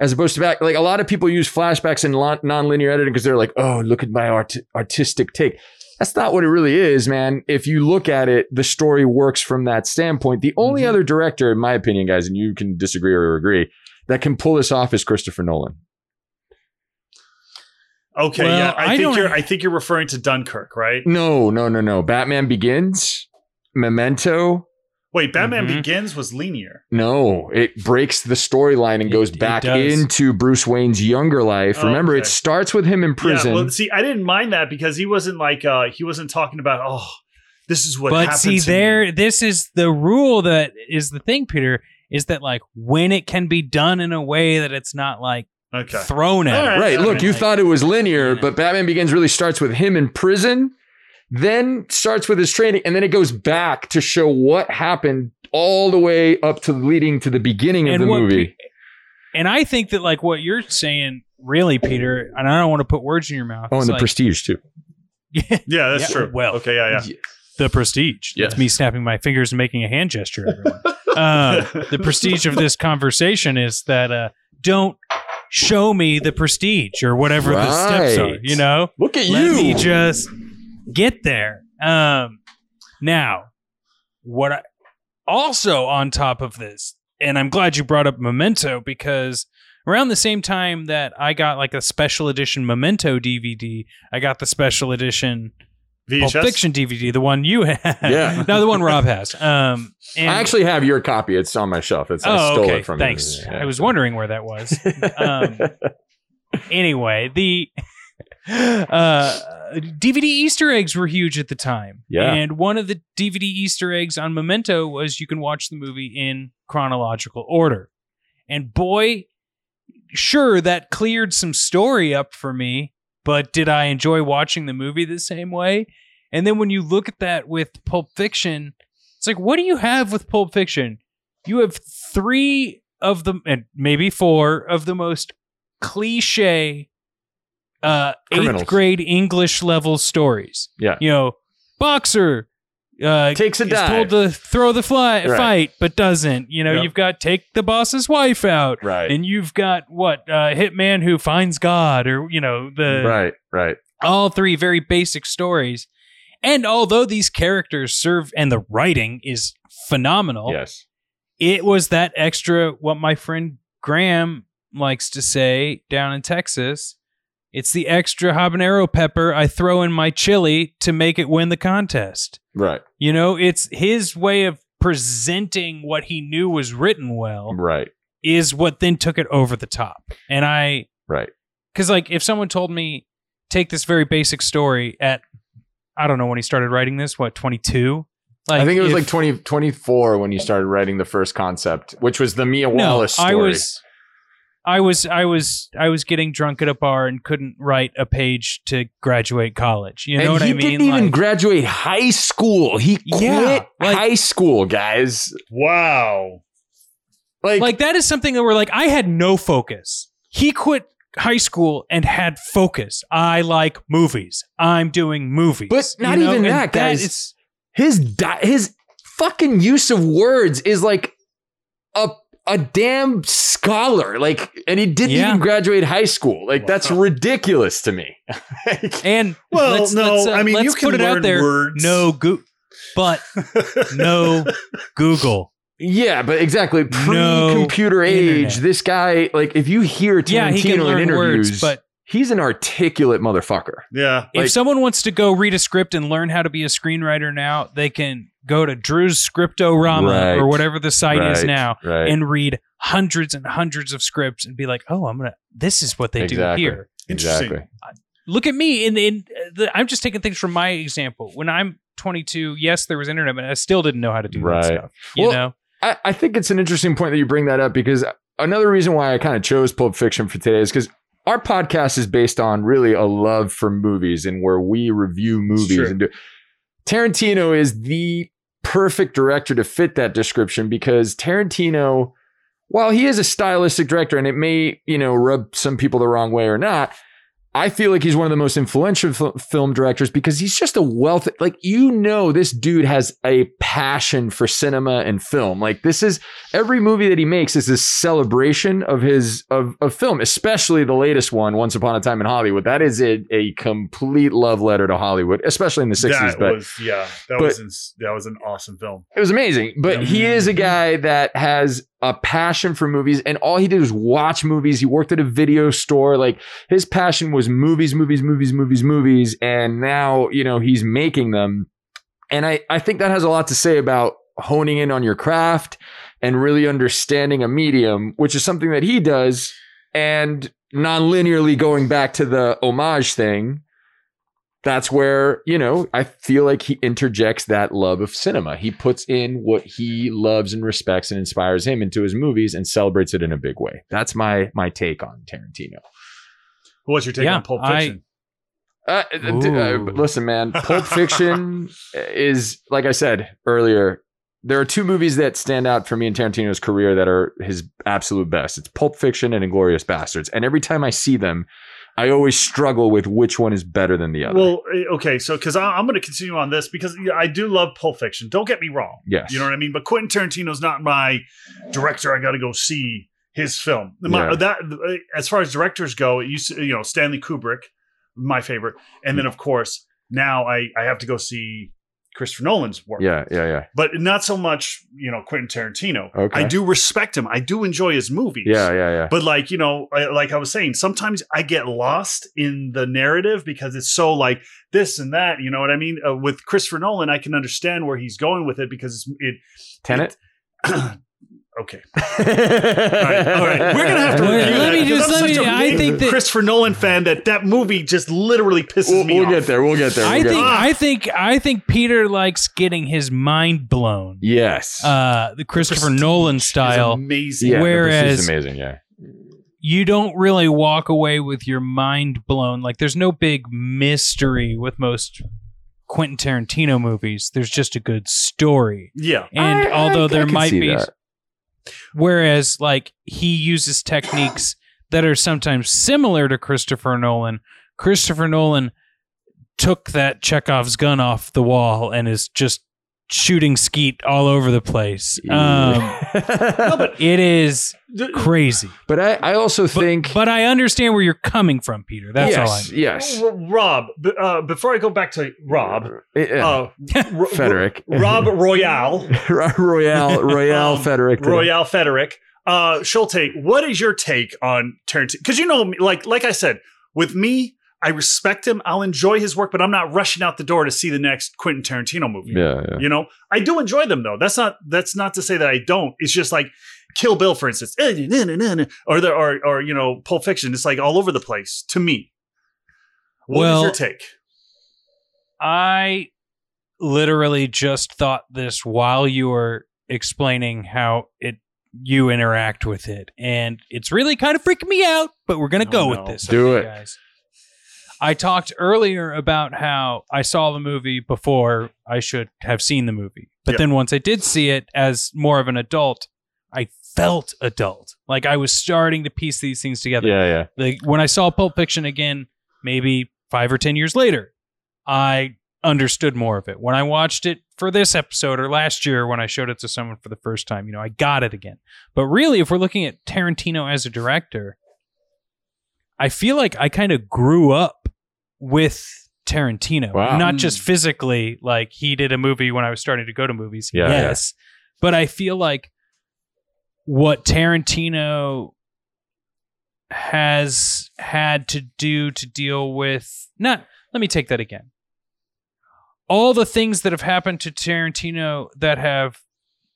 [0.00, 0.60] as opposed to back.
[0.60, 3.80] Like a lot of people use flashbacks and lon- non-linear editing because they're like, "Oh,
[3.80, 5.58] look at my art- artistic take."
[5.98, 7.42] That's not what it really is, man.
[7.48, 10.42] If you look at it, the story works from that standpoint.
[10.42, 10.88] The only Mhm.
[10.88, 13.70] other director, in my opinion, guys, and you can disagree or agree,
[14.08, 15.76] that can pull this off is Christopher Nolan.
[18.16, 19.28] Okay, Well, yeah, I, I think you're.
[19.28, 21.02] I think you're referring to Dunkirk, right?
[21.04, 22.00] No, no, no, no.
[22.02, 23.28] Batman Begins,
[23.74, 24.68] Memento,
[25.12, 25.76] Wait, Batman Mhm.
[25.76, 26.82] Begins was linear.
[26.90, 31.78] No, it breaks the storyline and It- goes back into Bruce Wayne's younger life.
[31.80, 32.22] Oh, Remember, okay.
[32.22, 33.50] it starts with him in prison.
[33.50, 36.58] Yeah, well, see, I didn't mind that because he wasn't like uh he wasn't talking
[36.58, 37.06] about oh
[37.68, 38.10] this is what.
[38.10, 41.80] but happened see to me." there this is the rule that is the thing peter
[42.10, 45.46] is that like when it can be done in a way that it's not like
[45.74, 45.98] Okay.
[46.04, 47.00] thrown at right, right.
[47.00, 48.40] Look, you Like, thought it was linear, Yeah.
[48.40, 50.70] but Batman Begins really starts with him in prison,
[51.32, 55.90] then starts with his training, and then it goes back to show what happened all
[55.90, 58.56] the way up to leading to the beginning of the what movie.
[59.34, 62.84] And i think that like what you're saying really peter and i don't want to
[62.84, 64.58] put words in your mouth oh, and the like, prestige too.
[65.32, 66.30] Yeah, that's Yeah, true.
[66.32, 66.54] well.
[66.56, 67.14] okay, yeah, yeah.
[67.58, 68.50] the prestige Yes.
[68.50, 70.80] that's me snapping my fingers and making a hand gesture everyone
[71.16, 74.28] uh, the prestige of this conversation is that uh,
[74.60, 74.96] don't
[75.50, 79.52] show me the prestige or whatever the steps are you know Look at Let you.
[79.54, 80.28] me just
[80.92, 81.62] get there.
[81.82, 82.40] Um,
[83.02, 83.44] now,
[84.22, 84.62] what I
[85.26, 89.46] also on top of this, and I'm glad you brought up Memento because
[89.86, 94.38] around the same time that I got like a special edition Memento DVD, I got
[94.38, 95.52] the special edition
[96.08, 97.98] Pulp Fiction DVD, the one you had.
[98.02, 98.44] Yeah.
[98.48, 99.34] no, the one Rob has.
[99.34, 101.36] Um, and I actually have your copy.
[101.36, 102.10] It's on my shelf.
[102.10, 102.78] It's I oh, stole okay.
[102.78, 103.44] it from Thanks.
[103.46, 104.78] I was wondering where that was.
[105.16, 105.58] Um,
[106.70, 107.68] anyway, the
[108.48, 109.40] uh,
[109.72, 112.04] DVD Easter eggs were huge at the time.
[112.08, 112.32] Yeah.
[112.32, 116.12] And one of the DVD Easter eggs on Memento was you can watch the movie
[116.16, 117.90] in chronological order.
[118.48, 119.24] And boy,
[120.10, 122.93] sure, that cleared some story up for me.
[123.24, 125.86] But did I enjoy watching the movie the same way?
[126.32, 128.74] And then when you look at that with Pulp Fiction,
[129.18, 130.98] it's like, what do you have with Pulp Fiction?
[131.46, 131.78] You have
[132.12, 135.32] three of the, and maybe four of the most
[135.80, 136.88] cliche
[137.82, 140.70] uh, eighth grade English level stories.
[140.78, 140.96] Yeah.
[141.00, 141.32] You know,
[141.78, 142.48] boxer
[143.02, 143.88] uh, Takes a is dive.
[143.88, 145.36] told to throw the fly, Right.
[145.36, 146.50] fight, but doesn't.
[146.50, 146.84] You know, Yep.
[146.84, 149.10] you've got take the boss's wife out, Right.
[149.10, 153.34] and you've got what uh, hitman who finds God, or you know the right.
[153.52, 153.76] Right.
[154.02, 155.86] all three very basic stories.
[156.42, 159.54] And although these characters serve and the writing is
[159.88, 160.84] phenomenal, Yes.
[161.38, 166.96] it was that extra what my friend Graham likes to say down in Texas.
[167.54, 171.56] It's the extra habanero pepper I throw in my chili to make it win the
[171.56, 172.40] contest.
[172.54, 172.80] Right.
[172.98, 177.88] You know, it's his way of presenting what he knew was written well Right.
[178.22, 180.02] is what then took it over the top.
[180.28, 181.28] And I Right.
[181.72, 183.06] because like if someone told me
[183.50, 185.22] take this very basic story at
[185.96, 188.04] I don't know when he started writing this, what, 22?
[188.48, 191.36] Like I think it was if- like 20, 24 when you started writing the first
[191.36, 193.30] concept, which was the Mia no, Wallace story.
[193.30, 193.80] I was
[194.66, 198.06] I was I was I was getting drunk at a bar and couldn't write a
[198.06, 200.06] page to graduate college.
[200.06, 200.56] You know and what I mean?
[200.60, 202.78] He didn't even Like- graduate high school.
[202.78, 205.32] He quit Yeah, like- high school, guys.
[205.50, 206.40] Wow.
[207.42, 210.10] Like, like that is something that we're like I had no focus.
[210.30, 213.04] He quit high school and had focus.
[213.10, 214.42] I like movies.
[214.58, 215.68] I'm doing movies.
[215.70, 216.30] But not You know?
[216.32, 217.02] even And that, guys.
[217.04, 217.34] is-
[217.74, 218.74] his di- his
[219.18, 221.12] fucking use of words is like
[221.94, 222.08] a
[222.46, 224.18] a damn scholar.
[224.18, 225.28] Like, and he didn't Yeah.
[225.28, 226.46] even graduate high school.
[226.46, 228.16] Like, that's ridiculous to me.
[228.66, 231.22] Like, and Well, let's, no, let's, uh, I mean, let's you can put it out
[231.22, 231.42] there.
[231.42, 231.82] words.
[231.82, 232.40] No, go-
[232.96, 233.22] but
[233.94, 234.44] no
[234.94, 235.52] Google.
[235.78, 238.44] yeah, but exactly pre-computer age.
[238.44, 238.62] internet.
[238.62, 241.82] This guy, like, if you hear Tarantino Yeah, he can in learn interviews, words, but
[242.04, 243.82] he's an articulate motherfucker.
[243.92, 244.26] yeah.
[244.34, 247.32] if someone wants to go read a script and learn how to be a screenwriter
[247.32, 250.38] now, they can go to Drew's Scriptorama Right.
[250.38, 252.08] or whatever the site is now right?
[252.08, 255.34] and read hundreds and hundreds of scripts and be like, "Oh, I'm gonna.
[255.54, 256.62] This is what they Exactly.
[256.64, 257.52] do here." Interesting.
[257.52, 257.68] exactly.
[258.26, 258.84] Look at me.
[258.86, 261.30] In in uh, the, I'm just taking things from my example.
[261.34, 264.40] When I'm 22, yes, there was internet, but I still didn't know how to do
[264.40, 264.62] Right.
[264.62, 264.90] that stuff.
[265.16, 267.72] You Well, know, I, I think it's an interesting point that you bring that up
[267.72, 268.04] because
[268.38, 270.88] another reason why I kind of chose Pulp Fiction for today is because
[271.26, 275.90] our podcast is based on really a love for movies and where we review movies
[275.90, 276.08] and do.
[276.86, 278.30] Tarantino is the
[278.62, 282.12] perfect director to fit that description because Tarantino,
[282.68, 286.08] while he is a stylistic director and it may you know rub some people the
[286.08, 286.92] wrong way or not.
[287.56, 290.76] I feel like he's one of the most influential fil- film directors because he's just
[290.76, 291.28] a wealth.
[291.38, 295.60] Like you know, this dude has a passion for cinema and film.
[295.60, 296.18] Like this is
[296.52, 297.82] every movie that he makes is this
[298.14, 302.26] celebration of his of, of film, especially the latest one, Once Upon a Time in
[302.26, 302.64] Hollywood.
[302.64, 306.32] That is a, a complete love letter to Hollywood, especially in the sixties.
[306.32, 307.06] That But was yeah.
[307.28, 309.04] That was ins- that was an awesome film.
[309.16, 309.74] it was amazing.
[309.80, 310.06] But Yeah.
[310.06, 313.92] he is a guy that has a passion for movies, and all he did was
[313.92, 314.80] watch movies.
[314.80, 316.18] He worked at a video store.
[316.18, 319.36] Like his passion was movies, movies, movies, movies, movies.
[319.40, 321.66] And now, you know, he's making them.
[322.30, 325.14] And I, I think that has a lot to say about honing in on your
[325.14, 325.78] craft
[326.20, 329.52] and really understanding a medium, which is something that he does.
[329.94, 333.60] And non-linearly going back to the homage thing,
[334.64, 338.56] that's where you know i feel like he interjects that love of cinema.
[338.56, 342.66] He puts in what he loves and respects and inspires him into his movies and
[342.66, 343.84] celebrates it in a big way.
[343.90, 345.78] That's my my take on tarantino.
[346.84, 348.02] What's your take Yeah, on Pulp Fiction?
[348.86, 354.02] uh, uh, uh, listen man pulp fiction is like i said earlier
[354.42, 357.64] there are two movies that stand out for me in tarantino's career that are his
[357.86, 358.58] absolute best.
[358.58, 360.28] It's pulp fiction and inglourious basterds.
[360.34, 361.46] And every time i see them
[361.96, 365.36] i always struggle with which one is better than the other Well, eh, okay, so
[365.36, 368.28] because I'm going to continue on this because I do love Pulp Fiction.
[368.28, 368.98] Don't get me wrong.
[369.06, 369.72] yes You know what I mean?
[369.72, 371.20] But Quentin Tarantino's not my
[371.70, 372.14] director.
[372.14, 373.96] I got to go see his film.
[374.00, 374.36] My, Yeah.
[374.36, 374.56] That
[375.16, 377.62] as far as directors go, it used to, you know Stanley Kubrick,
[378.16, 381.72] my favorite, and then of course now I I have to go see
[382.14, 383.00] Christopher Nolan's work.
[383.02, 386.14] yeah yeah yeah but not so much you know Quentin Tarantino.
[386.14, 386.40] Okay.
[386.40, 387.26] I do respect him.
[387.28, 388.44] I do enjoy his movies.
[388.46, 391.66] yeah yeah yeah But like you know, I- like I was saying, sometimes I get
[391.66, 395.40] lost in the narrative because it's so like this and that.
[395.40, 395.98] You know what I mean?
[396.06, 399.34] Uh, with Christopher Nolan, I can understand where he's going with it because it's, it.
[399.82, 400.16] Tenet.
[401.60, 403.60] Okay, all right, all right.
[403.76, 405.48] We're gonna have to Wait, review let that me just- I'm let such me- a
[405.54, 409.26] I think that- Christopher Nolan fan that that movie just literally pisses We'll, me we'll
[409.26, 409.32] off.
[409.32, 409.62] get there.
[409.62, 410.04] We'll get there.
[410.04, 410.52] We'll I get think there.
[410.52, 414.18] I think I think Peter likes getting his mind blown.
[414.20, 414.82] Yes.
[414.84, 416.92] Uh, the Christopher Prestige Nolan is style.
[416.94, 417.52] amazing.
[417.52, 418.56] yeah, whereas- Prestige is amazing.
[418.56, 418.78] Yeah.
[419.60, 422.62] you don't really walk away with your mind blown.
[422.62, 425.22] Like there's no big mystery with most
[425.86, 427.30] Quentin Tarantino movies.
[427.32, 428.90] There's just a good story.
[428.96, 429.26] Yeah.
[429.32, 430.90] And I- although I- there I might be that.
[431.94, 434.56] Whereas like he uses techniques
[434.90, 437.40] that are sometimes similar to Christopher Nolan,
[437.76, 438.70] Christopher Nolan
[439.56, 442.62] took that Chekhov's gun off the wall and is just
[443.10, 445.18] shooting skeet all over the place.
[445.30, 447.74] Um, No, but it is
[448.14, 448.68] crazy.
[448.88, 452.12] but I, I also think but I understand where you're coming from, Peter.
[452.12, 453.22] That's yes, all I yes.
[453.22, 453.86] R- Rob,
[454.18, 456.46] uh, before I go back to Rob, Yeah.
[456.46, 456.70] uh,
[457.14, 457.84] R- Frederick.
[457.86, 459.06] Rob Royale,
[459.58, 461.20] Royale Royale Um, Frederick.
[461.20, 461.30] today.
[461.30, 465.18] Royale Frederick, uh, Schulte, what is your take on Tarantino?
[465.18, 466.60] Because you know, me- like like I said,
[466.94, 468.62] with me, I respect him.
[468.64, 471.36] I'll enjoy his work, but I'm not rushing out the door to see the next
[471.36, 472.32] Quentin Tarantino movie.
[472.32, 472.78] Yeah, yeah.
[472.80, 474.16] You know, I do enjoy them though.
[474.18, 475.94] That's not that's not to say that I don't.
[475.98, 476.46] It's just like
[476.94, 477.90] Kill Bill, for instance, eh,
[478.86, 480.54] or the or or you know Pulp Fiction.
[480.54, 482.10] It's like all over the place to me.
[483.26, 484.02] What is Well- your take?
[485.40, 486.08] I
[486.80, 491.36] literally just thought this while you were explaining how it
[491.82, 495.10] you interact with it, and it's really kind of freaking me out.
[495.26, 496.00] But we're gonna Oh, go no.
[496.02, 496.22] with this.
[496.28, 496.70] Do okay, it.
[496.70, 496.98] guys.
[498.04, 502.92] I talked earlier about how I saw the movie before I should have seen the
[502.92, 503.58] movie, but Yeah.
[503.58, 506.08] then once I did see it as more of an adult,
[506.52, 507.94] I felt adult.
[508.06, 510.46] Like I was starting to piece these things together Yeah, yeah.
[510.58, 512.26] like when I saw Pulp Fiction again,
[512.62, 514.34] maybe five or ten years later,
[514.86, 516.60] I understood more of it.
[516.60, 519.68] When I watched it for this episode or last year when I showed it to
[519.68, 521.58] someone for the first time, you know, I got it again.
[521.94, 524.58] But really, if we're looking at Tarantino as a director,
[525.98, 527.83] I feel like I kind of grew up
[528.44, 528.86] with
[529.26, 529.92] Tarantino.
[529.92, 530.18] Wow.
[530.18, 530.62] Not just mm.
[530.62, 533.70] physically, like he did a movie when I was starting to go to movies.
[533.72, 534.34] Yeah, yes.
[534.80, 535.70] But I feel like
[536.84, 538.50] what Tarantino
[539.90, 544.70] has had to do to deal with not let me take that again
[546.08, 549.20] all the things that have happened to Tarantino that have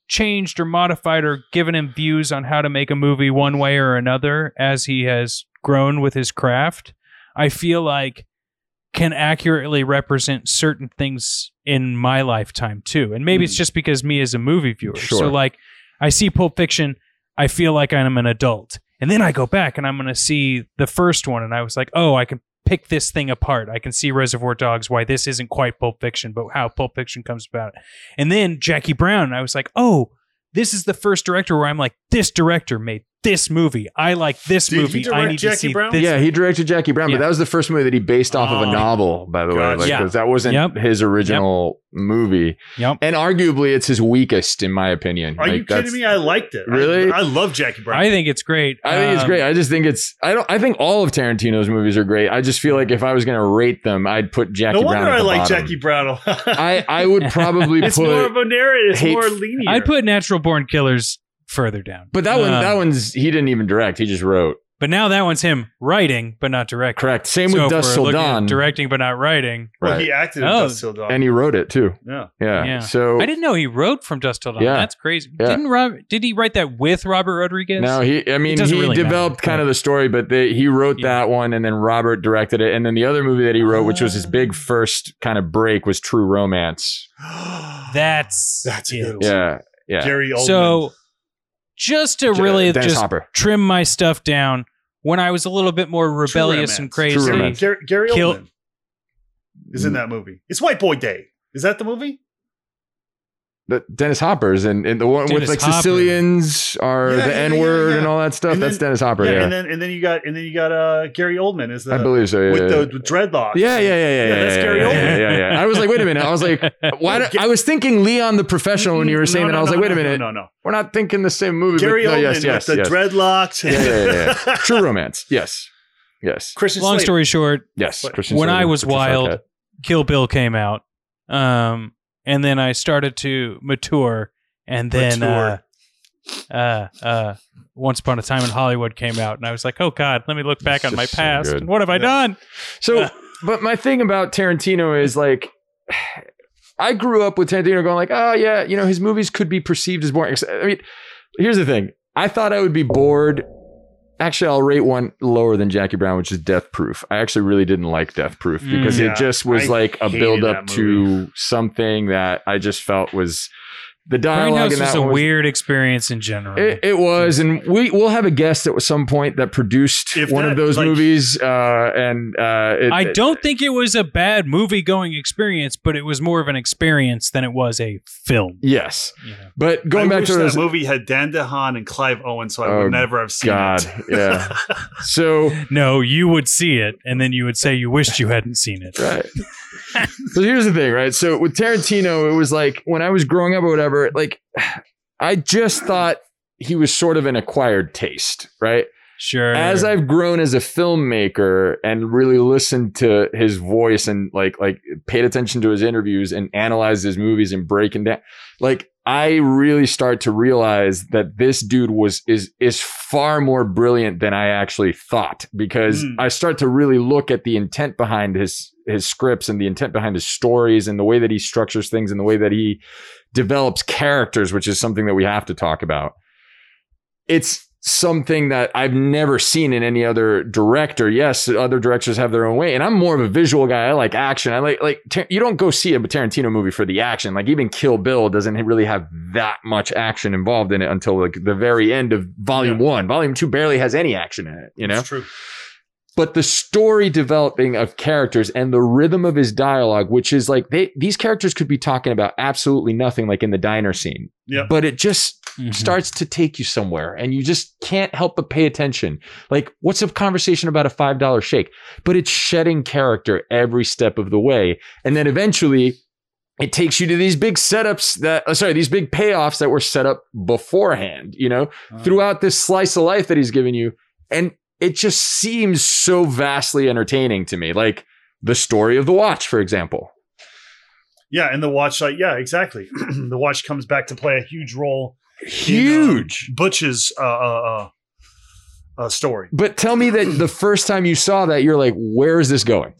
[0.07, 3.77] changed or modified or given him views on how to make a movie one way
[3.77, 6.93] or another as he has grown with his craft
[7.35, 8.25] i feel like
[8.93, 13.13] can accurately represent certain things in my lifetime too.
[13.13, 13.59] And maybe it's hmm.
[13.59, 14.95] just because me as a movie viewer.
[14.95, 15.19] Sure.
[15.19, 15.57] so like
[16.01, 16.95] i see pulp fiction
[17.37, 18.79] i feel like i'm an adult.
[19.01, 21.61] And then i go back and i'm going to see the first one and i
[21.61, 23.67] was like oh i can pick this thing apart.
[23.67, 27.23] I can see reservoir dogs why this isn't quite pulp fiction but how pulp fiction
[27.23, 27.73] comes about.
[28.17, 30.11] And then jackie brown i was like oh
[30.53, 34.41] this is the first director where i'm like this director made this movie i like
[34.43, 35.91] this Did movie i need Jackie to see Brown?
[35.91, 37.17] this yeah, he directed Jackie Brown, Yeah.
[37.17, 38.71] but that was the first movie that he based off of a Oh.
[38.71, 39.59] novel, by the way.
[39.59, 39.79] Gotcha.
[39.81, 39.97] Like, Yeah.
[39.99, 40.77] 'cause that wasn't Yep.
[40.77, 42.55] his original movie.
[42.77, 42.99] Yep.
[43.01, 45.35] And arguably, it's his weakest, in my opinion.
[45.37, 46.05] Are Like, you that's- kidding me?
[46.05, 46.65] I liked it.
[46.71, 47.11] I- Really?
[47.11, 47.99] I, love Jackie Brown.
[47.99, 48.77] I think it's great.
[48.85, 49.41] I think it's Um, great.
[49.41, 50.15] I just think it's.
[50.23, 50.45] I don't.
[50.49, 52.29] I think all of Tarantino's movies are great.
[52.29, 54.87] I just feel like if I was going to rate them, I'd put Jackie no
[54.87, 54.95] Brown.
[54.95, 55.57] wonder at I the like bottom.
[55.57, 56.17] Jackie Brown.
[56.25, 58.05] I I would probably it's put.
[58.07, 58.91] more of a narrative.
[58.91, 59.67] It's hate- more linear.
[59.67, 61.19] I'd put Natural Born Killers
[61.49, 62.07] further down.
[62.13, 63.97] but that one, Um, that one's he didn't even direct.
[63.97, 64.57] He just wrote.
[64.79, 67.01] But now that one's him writing, but not directing.
[67.01, 67.27] Correct.
[67.27, 68.45] Same So with if Dust we're Till looking at Dawn.
[68.45, 69.71] directing, but not writing.
[69.81, 69.99] well, right.
[70.01, 70.61] he acted in Oh.
[70.61, 71.11] Dusk Till Dawn.
[71.11, 71.95] and he wrote it too.
[72.07, 72.27] yeah.
[72.39, 72.63] Yeah.
[72.63, 72.79] Yeah.
[72.79, 74.63] So I didn't know he wrote from Dusk Till Dawn.
[74.63, 74.75] Yeah.
[74.75, 75.31] That's crazy.
[75.37, 75.47] Yeah.
[75.47, 75.95] Didn't Rob?
[76.07, 77.81] Did he write that with Robert Rodriguez?
[77.81, 78.31] No, he.
[78.31, 79.45] I mean, doesn't he really developed matter.
[79.47, 81.09] kind of the story, but they, he wrote Yeah.
[81.09, 83.83] that one, and then Robert directed it, and then the other movie that he wrote,
[83.83, 87.09] which was his big first kind of break, was True Romance.
[87.93, 89.03] That's That's a it.
[89.03, 89.21] good one.
[89.23, 89.57] Yeah,
[89.89, 90.05] yeah.
[90.05, 90.45] Gary Oldman.
[90.45, 90.93] So
[91.79, 93.27] just to uh, really Dennis just Hopper.
[93.33, 94.65] trim my stuff down,
[95.01, 97.59] when I was a little bit more rebellious and crazy, True Gary, Romance.
[97.59, 98.47] Gary, Gary Kill- Oldman
[99.71, 99.95] is in hmm.
[99.95, 100.41] that movie.
[100.49, 101.27] It's White Boy Day.
[101.53, 102.21] Is that the movie?
[103.69, 105.73] The Dennis Hopper's and, and the one Dennis with like Hopper.
[105.73, 107.97] Sicilians are Yeah, the yeah, yeah, N word yeah.
[107.99, 108.53] and all that stuff.
[108.53, 109.25] And That's Dennis Hopper.
[109.25, 111.71] yeah, Yeah, and then and then you got and then you got uh Gary Oldman
[111.71, 112.41] is the I believe so.
[112.41, 112.67] Yeah, with yeah.
[112.69, 113.55] the with dreadlocks.
[113.55, 114.43] yeah, yeah, yeah, yeah, Yeah, yeah.
[114.43, 114.93] that's yeah, Gary yeah, Oldman.
[114.93, 115.61] yeah, yeah, yeah.
[115.61, 116.23] I was like, wait a minute.
[116.25, 116.63] I was like,
[116.99, 117.29] why?
[117.29, 119.57] Do, I was thinking Leon the Professional when you were saying No, that.
[119.59, 120.19] I was no, like, wait a minute.
[120.19, 120.47] No, no, no.
[120.63, 121.77] We're not thinking the same movie.
[121.77, 123.63] Gary but, Oldman yes, yes, with the dreadlocks.
[123.63, 125.25] Yeah, yeah, yeah, True Romance.
[125.29, 125.69] Yes,
[126.23, 127.03] yes, Christian long Slater.
[127.05, 128.03] story short, yes.
[128.09, 129.39] Christian when I was Patricia wild,
[129.83, 130.81] Kill Bill came out,
[131.29, 131.93] um,
[132.29, 134.31] and then I started to mature,
[134.67, 135.57] and then uh,
[136.51, 137.35] uh, uh,
[137.73, 140.37] Once Upon a Time in Hollywood came out, and I was like, oh god, let
[140.37, 141.51] me look back on my just so past.
[141.53, 142.01] and what have I Yeah.
[142.01, 142.37] done?
[142.81, 143.09] So,
[143.43, 145.51] but my thing about Tarantino is like,
[146.79, 149.59] I grew up with Tarantino going like, oh yeah, you know, his movies could be
[149.59, 150.35] perceived as boring.
[150.47, 150.81] I mean,
[151.39, 153.43] here's the thing: I thought I would be bored.
[154.19, 157.05] Actually, I'll rate one lower than Jackie Brown, which is Death Proof.
[157.09, 158.71] I actually really didn't like Death Proof Mm.
[158.71, 162.81] because Yeah, it just was I like a build up to something that I just
[162.83, 163.49] felt was
[164.09, 166.57] The dialogue Grindhouse in was a one was weird experience in general.
[166.57, 170.31] It, it was, and we we'll have a guest at some point that produced If
[170.31, 173.93] one that, of those like- movies, uh, and uh, it, I don't think it was
[173.93, 177.79] a bad movie going experience, but it was more of an experience than it was
[177.79, 178.57] a film.
[178.61, 179.37] Yes, You know?
[179.55, 182.49] but going I back wish to that those, movie had Dane DeHaan and Clive Owen,
[182.49, 184.05] so I Oh, would never have seen God, it.
[184.09, 184.57] yeah.
[185.03, 188.55] So No, you would see it, and then you would say you wished you hadn't
[188.55, 188.97] seen it.
[188.97, 189.25] right.
[190.33, 191.13] so here's the thing, right?
[191.13, 194.41] So with Tarantino, it was like when I was growing up or whatever, like
[195.19, 196.17] I just thought
[196.57, 198.85] he was sort of an acquired taste, right?
[199.21, 199.53] Sure.
[199.53, 204.81] as I've grown as a filmmaker and really listened to his voice and like like
[205.07, 208.19] paid attention to his interviews and analyzed his movies and breaking down,
[208.61, 214.19] like I really start to realize that this dude was is is far more brilliant
[214.19, 216.15] than I actually thought because Mm.
[216.19, 219.93] I start to really look at the intent behind his his scripts and the intent
[219.93, 222.79] behind his stories and the way that he structures things and the way that he
[223.33, 226.13] develops characters, which is something that we have to talk about.
[227.27, 231.09] It's something that I've never seen in any other director.
[231.09, 233.85] Yes, other directors have their own way, and I'm more of a visual guy.
[233.87, 234.51] I like action.
[234.53, 237.33] I like like Tar- you don't go see a Tarantino movie for the action.
[237.33, 241.37] Like even Kill Bill doesn't really have that much action involved in it until like
[241.43, 243.07] the very end of Volume One.
[243.07, 244.73] Volume Two barely has any action in it.
[244.75, 245.23] You know, It's true.
[246.19, 250.67] But the story developing of characters and the rhythm of his dialogue, which is like
[250.69, 254.29] they these characters could be talking about absolutely nothing, like in the diner scene.
[254.45, 254.65] Yeah.
[254.69, 255.73] But it just Mhm.
[255.73, 259.17] starts to take you somewhere and you just can't help but pay attention.
[259.49, 261.69] Like, what's a conversation about a $5 shake?
[262.03, 264.77] But it's shedding character every step of the way.
[265.05, 265.93] And then eventually
[266.59, 269.79] it takes you to these big setups that, uh, sorry, these big payoffs that were
[269.79, 271.97] set up beforehand, you know, Oh.
[271.99, 273.93] throughout this slice of life that he's given you.
[274.29, 277.73] And it just seems so vastly entertaining to me.
[277.73, 278.05] Like
[278.41, 280.11] the story of the watch, for example.
[281.31, 282.87] Yeah, and the watch, like, yeah, exactly.
[283.29, 286.47] the watch comes back to play a huge role Huge.
[286.49, 287.89] in uh, Butch's uh, uh,
[288.97, 289.49] uh, uh, story.
[289.51, 292.63] But tell me that the first time you saw that, you're like, where is this
[292.63, 292.93] going?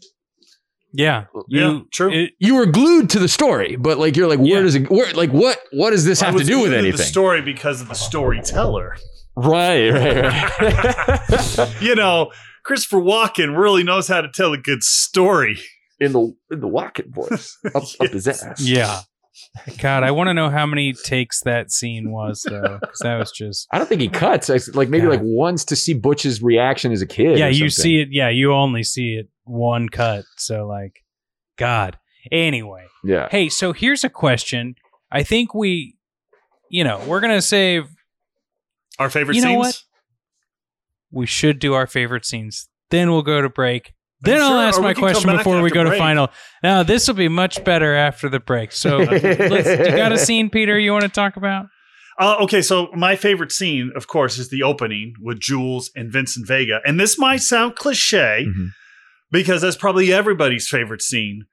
[0.92, 1.26] yeah.
[1.48, 2.12] Yeah, You- true.
[2.12, 4.62] it- You were glued to the story, but like you're like, where Yeah.
[4.62, 4.90] does it?
[4.92, 5.60] Where like what?
[5.72, 6.98] What does this I have to do with anything?
[6.98, 8.96] The story because of the storyteller.
[9.44, 11.76] Right, right, right.
[11.82, 12.32] you know,
[12.64, 15.58] Christopher Walken really knows how to tell a good story.
[16.00, 18.62] in the in the Walken voice, up, up his ass.
[18.62, 19.02] yeah.
[19.80, 23.32] God, I want to know how many takes that scene was, though, because that was
[23.32, 23.68] just.
[23.72, 24.50] I don't think he cuts.
[24.76, 25.10] Like maybe Yeah.
[25.12, 27.40] like once to see Butch's reaction as a kid.
[27.40, 28.10] yeah, or you see it.
[28.12, 30.26] Yeah, you only see it one cut.
[30.38, 31.04] So, like,
[31.58, 31.98] God.
[32.34, 34.76] Anyway, Yeah, hey, so here's a question.
[35.10, 35.96] I think we,
[36.70, 37.86] you know, we're gonna save.
[39.00, 39.66] Our favorite You know scenes?
[41.12, 41.20] what?
[41.22, 42.70] We should do our favorite scenes.
[42.92, 43.94] Then we'll go to break.
[44.22, 46.30] Then you I'll ask Or my question before we after go to final.
[46.62, 48.74] Now this will be much better after the break.
[48.74, 49.20] So, let's,
[49.68, 50.78] you got a scene, Peter?
[50.78, 51.68] You want to talk about?
[52.20, 56.46] Uh, okay, so my favorite scene, of course, is the opening with Jules and Vincent
[56.46, 56.82] Vega.
[56.86, 58.72] And this might sound cliche Mhm.
[59.32, 61.46] because that's probably everybody's favorite scene.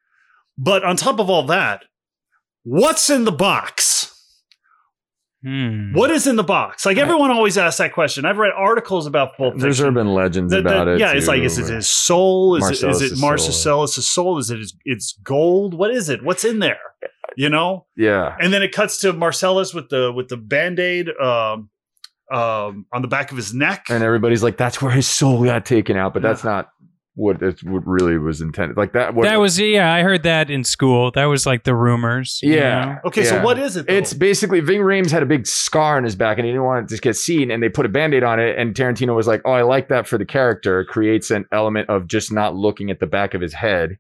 [0.59, 1.85] But on top of all that,
[2.65, 4.06] what's in the box?
[5.47, 5.93] Hmm.
[5.93, 6.85] What is in the box?
[6.85, 8.25] Like everyone always asks that question.
[8.25, 9.87] I've read articles about Pulp There's Fiction.
[9.97, 10.99] urban legends That- that- about it.
[10.99, 12.57] yeah, it's like is it his soul?
[12.57, 13.19] Is it is it soul.
[13.21, 14.39] Marcellus's soul?
[14.39, 15.75] Is it his it's gold?
[15.75, 16.25] What is it?
[16.25, 16.81] What's in there?
[17.37, 17.87] You know?
[17.97, 21.69] yeah, And then it cuts to Marcellus with the with the band-aid um,
[22.33, 23.87] um, on the back of his neck.
[23.91, 26.71] and everybody's like, that's where his soul got taken out, but that's not
[27.17, 28.77] what it what really was intended.
[28.77, 29.15] Like that.
[29.15, 29.93] What, that was yeah.
[29.93, 31.11] I heard that in school.
[31.11, 32.39] That was like the rumors.
[32.43, 32.85] you yeah.
[32.85, 32.99] know?
[33.07, 33.87] okay, so what is it?
[33.87, 33.95] Though?
[33.95, 36.93] It's basically Ving Rhames had a big scar on his back and he didn't want
[36.93, 38.59] it to get seen, and they put a band-aid on it.
[38.59, 40.81] And Tarantino was like, Oh, I like that for the character.
[40.81, 43.97] It creates an element of just not looking at the back of his head.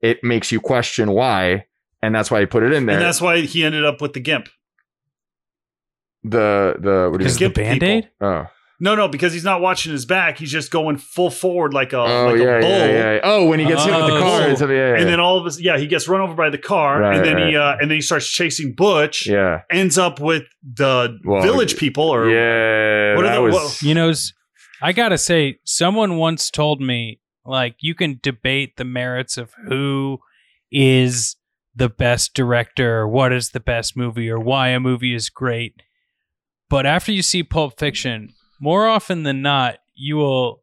[0.00, 1.66] It makes you question why,
[2.00, 2.96] and that's why he put it in there.
[2.96, 4.48] and that's why he ended up with the gimp.
[6.22, 8.10] the the what do you the Skip band aid.
[8.20, 8.46] Oh,
[8.82, 10.38] No, no, because he's not watching his back.
[10.38, 12.70] He's just going full forward like a oh like yeah, a bull.
[12.70, 13.20] yeah, yeah, yeah.
[13.22, 14.48] Oh, when he gets hit with the Oh, car, bull.
[14.48, 16.56] and yeah, yeah, And then all of us, yeah, he gets run over by the
[16.58, 19.26] car, Right, and then he uh, and then he starts chasing Butch.
[19.26, 23.16] yeah, Ends up with the Well, village people, or yeah.
[23.16, 24.12] what are that the- was what- You know,
[24.82, 30.20] I gotta say, someone once told me like you can debate the merits of who
[30.72, 31.36] is
[31.74, 35.74] the best director, or what is the best movie, or why a movie is great.
[36.70, 38.30] But after you see Pulp Fiction,
[38.60, 40.62] more often than not, you will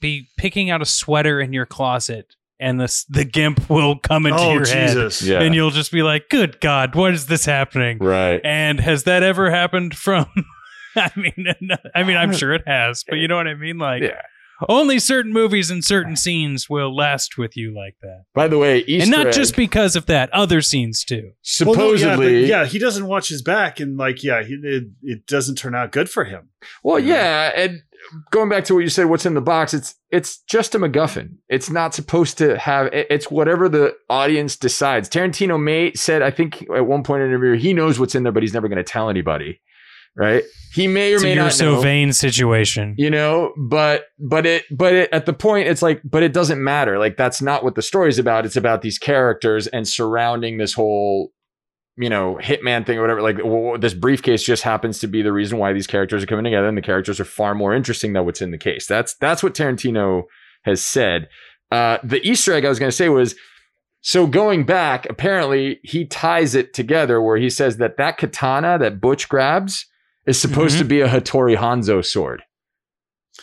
[0.00, 4.38] be picking out a sweater in your closet, and the the gimp will come into
[4.38, 7.98] oh your head, yeah, and you'll just be like, "Good God, what is this happening?"
[7.98, 8.40] right.
[8.44, 10.26] And has that ever happened from?
[10.96, 11.46] I mean,
[11.94, 13.78] I mean, I'm sure it has, but you know what I mean.
[13.78, 14.20] Like, Yeah.
[14.68, 18.78] Only certain movies and certain scenes will last with you like that, By the way,
[18.80, 20.32] Easter and not egg, just because of that.
[20.32, 21.32] Other scenes too.
[21.64, 22.46] Well, no, yeah, but supposedly.
[22.46, 25.92] yeah, he doesn't watch his back, and like, yeah, he, it, it doesn't turn out
[25.92, 26.48] good for him.
[26.82, 27.82] Well, yeah, and
[28.30, 29.74] going back to what you said, what's in the box?
[29.74, 31.36] It's it's just a MacGuffin.
[31.48, 32.88] It's not supposed to have.
[32.92, 35.08] It's whatever the audience decides.
[35.08, 38.22] Tarantino may said, I think at one point in an interview, he knows what's in
[38.22, 39.60] there, but he's never going to tell anybody.
[40.18, 40.42] Right?
[40.74, 41.80] He may or It's may not so know.
[41.80, 42.94] vain situation.
[42.98, 46.62] You know, but but it but it, at the point it's like, but it doesn't
[46.62, 46.98] matter.
[46.98, 48.44] Like that's not what the story's about.
[48.44, 51.32] It's about these characters and surrounding this whole
[52.00, 53.20] you know, hitman thing or whatever.
[53.20, 56.44] Like w- this briefcase just happens to be the reason why these characters are coming
[56.44, 58.86] together, and the characters are far more interesting than what's in the case.
[58.86, 60.22] That's that's what Tarantino
[60.62, 61.28] has said.
[61.72, 63.34] Uh, the Easter egg I was going to say was
[64.00, 65.06] so going back.
[65.10, 69.84] Apparently, he ties it together where he says that that katana that Butch grabs
[70.28, 70.80] is supposed Mhm.
[70.80, 72.42] to be a Hattori Hanzo sword.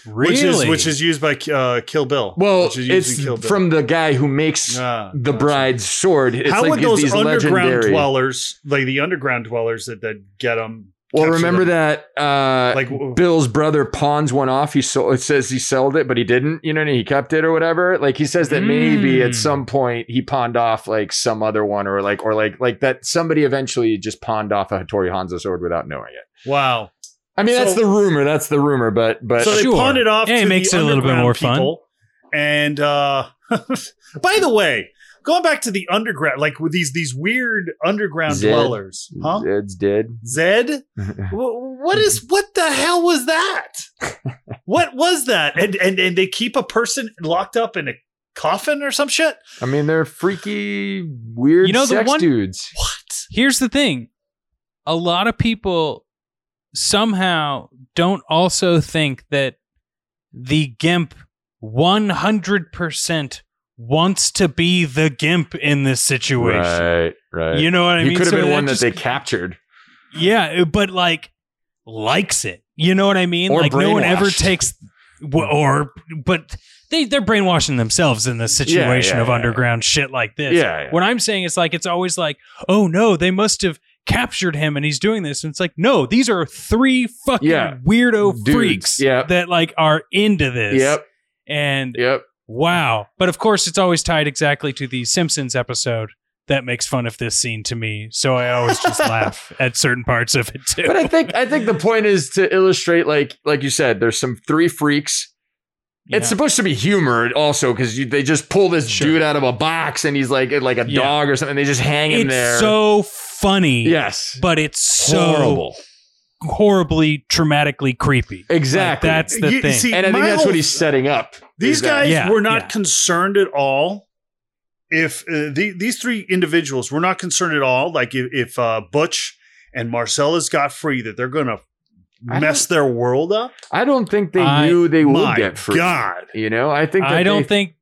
[0.05, 0.31] Really?
[0.33, 2.33] Which is which is used by uh, Kill Bill.
[2.37, 3.47] Well, which is used it's Kill Bill.
[3.47, 6.35] from the guy who makes Ah, the bride's sword.
[6.35, 10.37] It's How like would those these underground legendary- dwellers, like the underground dwellers that that
[10.37, 10.93] get them?
[11.15, 14.73] Well, remember that uh, Like Bill's brother pawns one off.
[14.73, 15.13] He sold.
[15.15, 16.61] It says he sold it, but he didn't.
[16.63, 17.97] You know, and he kept it or whatever.
[17.97, 19.27] Like he says that maybe Mm.
[19.27, 22.81] at some point he pawned off like some other one, or like or like like
[22.81, 26.49] that somebody eventually just pawned off a Hattori Hanzo sword without knowing it.
[26.49, 26.91] wow.
[27.37, 28.23] I mean, that's the rumor.
[28.23, 28.91] That's the rumor.
[28.91, 29.75] But but So they Sure.
[29.75, 30.29] pawned it off.
[30.29, 31.75] Yeah, it makes the it a little bit underground more fun.
[32.33, 33.27] And uh,
[34.21, 34.89] by the way,
[35.25, 38.51] going back to the underground, like with these these weird underground Zed.
[38.51, 39.41] dwellers, huh?
[39.41, 40.05] Zed's dead.
[40.25, 40.83] Zed,
[41.31, 43.73] what is what the hell was that?
[44.65, 45.59] what was that?
[45.59, 47.93] And and and they keep a person locked up in a
[48.35, 49.37] coffin or some shit.
[49.61, 52.69] I mean, they're freaky, weird You know, the one- dudes.
[52.75, 52.91] What?
[53.31, 54.09] Here's the thing.
[54.85, 56.05] A lot of people
[56.75, 59.55] somehow don't also think that
[60.33, 61.15] the GIMP
[61.63, 63.41] 100%
[63.77, 66.61] wants to be the GIMP in this situation.
[66.61, 67.59] Right, right.
[67.59, 68.11] You know what I he mean?
[68.11, 69.57] He could have So been one that just- they captured.
[70.17, 71.31] Yeah, but like
[71.85, 72.63] likes it.
[72.77, 73.51] You know what I mean?
[73.51, 74.73] Or like no one ever takes
[75.33, 75.91] or
[76.23, 76.55] but
[76.91, 79.33] they they're brainwashing themselves in the situation yeah, of yeah.
[79.33, 80.53] underground shit like this.
[80.53, 80.91] Yeah, yeah.
[80.91, 82.37] What I'm saying is like it's always like,
[82.69, 86.05] "Oh no, they must have captured him and he's doing this." And it's like, "No,
[86.05, 87.77] these are three fucking Yeah.
[87.85, 89.29] weirdo Dudes, freaks yep.
[89.29, 91.05] that like are into this." Yep,
[91.47, 92.23] And yep.
[92.47, 93.07] Wow.
[93.17, 96.09] But of course, it's always tied exactly to the Simpsons episode
[96.47, 98.07] that makes fun of this scene to me.
[98.11, 100.83] So I always just laugh at certain parts of it too.
[100.85, 104.19] But I think I think the point is to illustrate, like like you said, there's
[104.19, 105.31] some three freaks.
[106.07, 106.17] Yeah.
[106.17, 109.07] It's supposed to be humor also because they just pull this Sure.
[109.07, 111.01] dude out of a box and he's like like a Yeah.
[111.01, 111.55] dog or something.
[111.55, 112.59] They just hang him it's there.
[112.59, 113.81] so funny.
[113.89, 115.75] yes, But it's so horrible.
[116.47, 118.45] Horribly traumatically creepy.
[118.49, 119.09] Exactly.
[119.09, 119.73] Like, that's the You- thing.
[119.73, 121.35] see, and I think that's whole- what he's setting up.
[121.57, 122.67] These guys Yeah, were not yeah.
[122.67, 124.07] concerned at all.
[124.89, 128.81] If uh, the, these three individuals were not concerned at all, like if, if uh,
[128.91, 129.37] Butch
[129.73, 131.59] and Marcellus got free, that they're going to
[132.21, 133.51] mess their world up.
[133.71, 135.75] I don't think they I- knew they would get free.
[135.75, 137.73] God, You know, I think that I don't they- think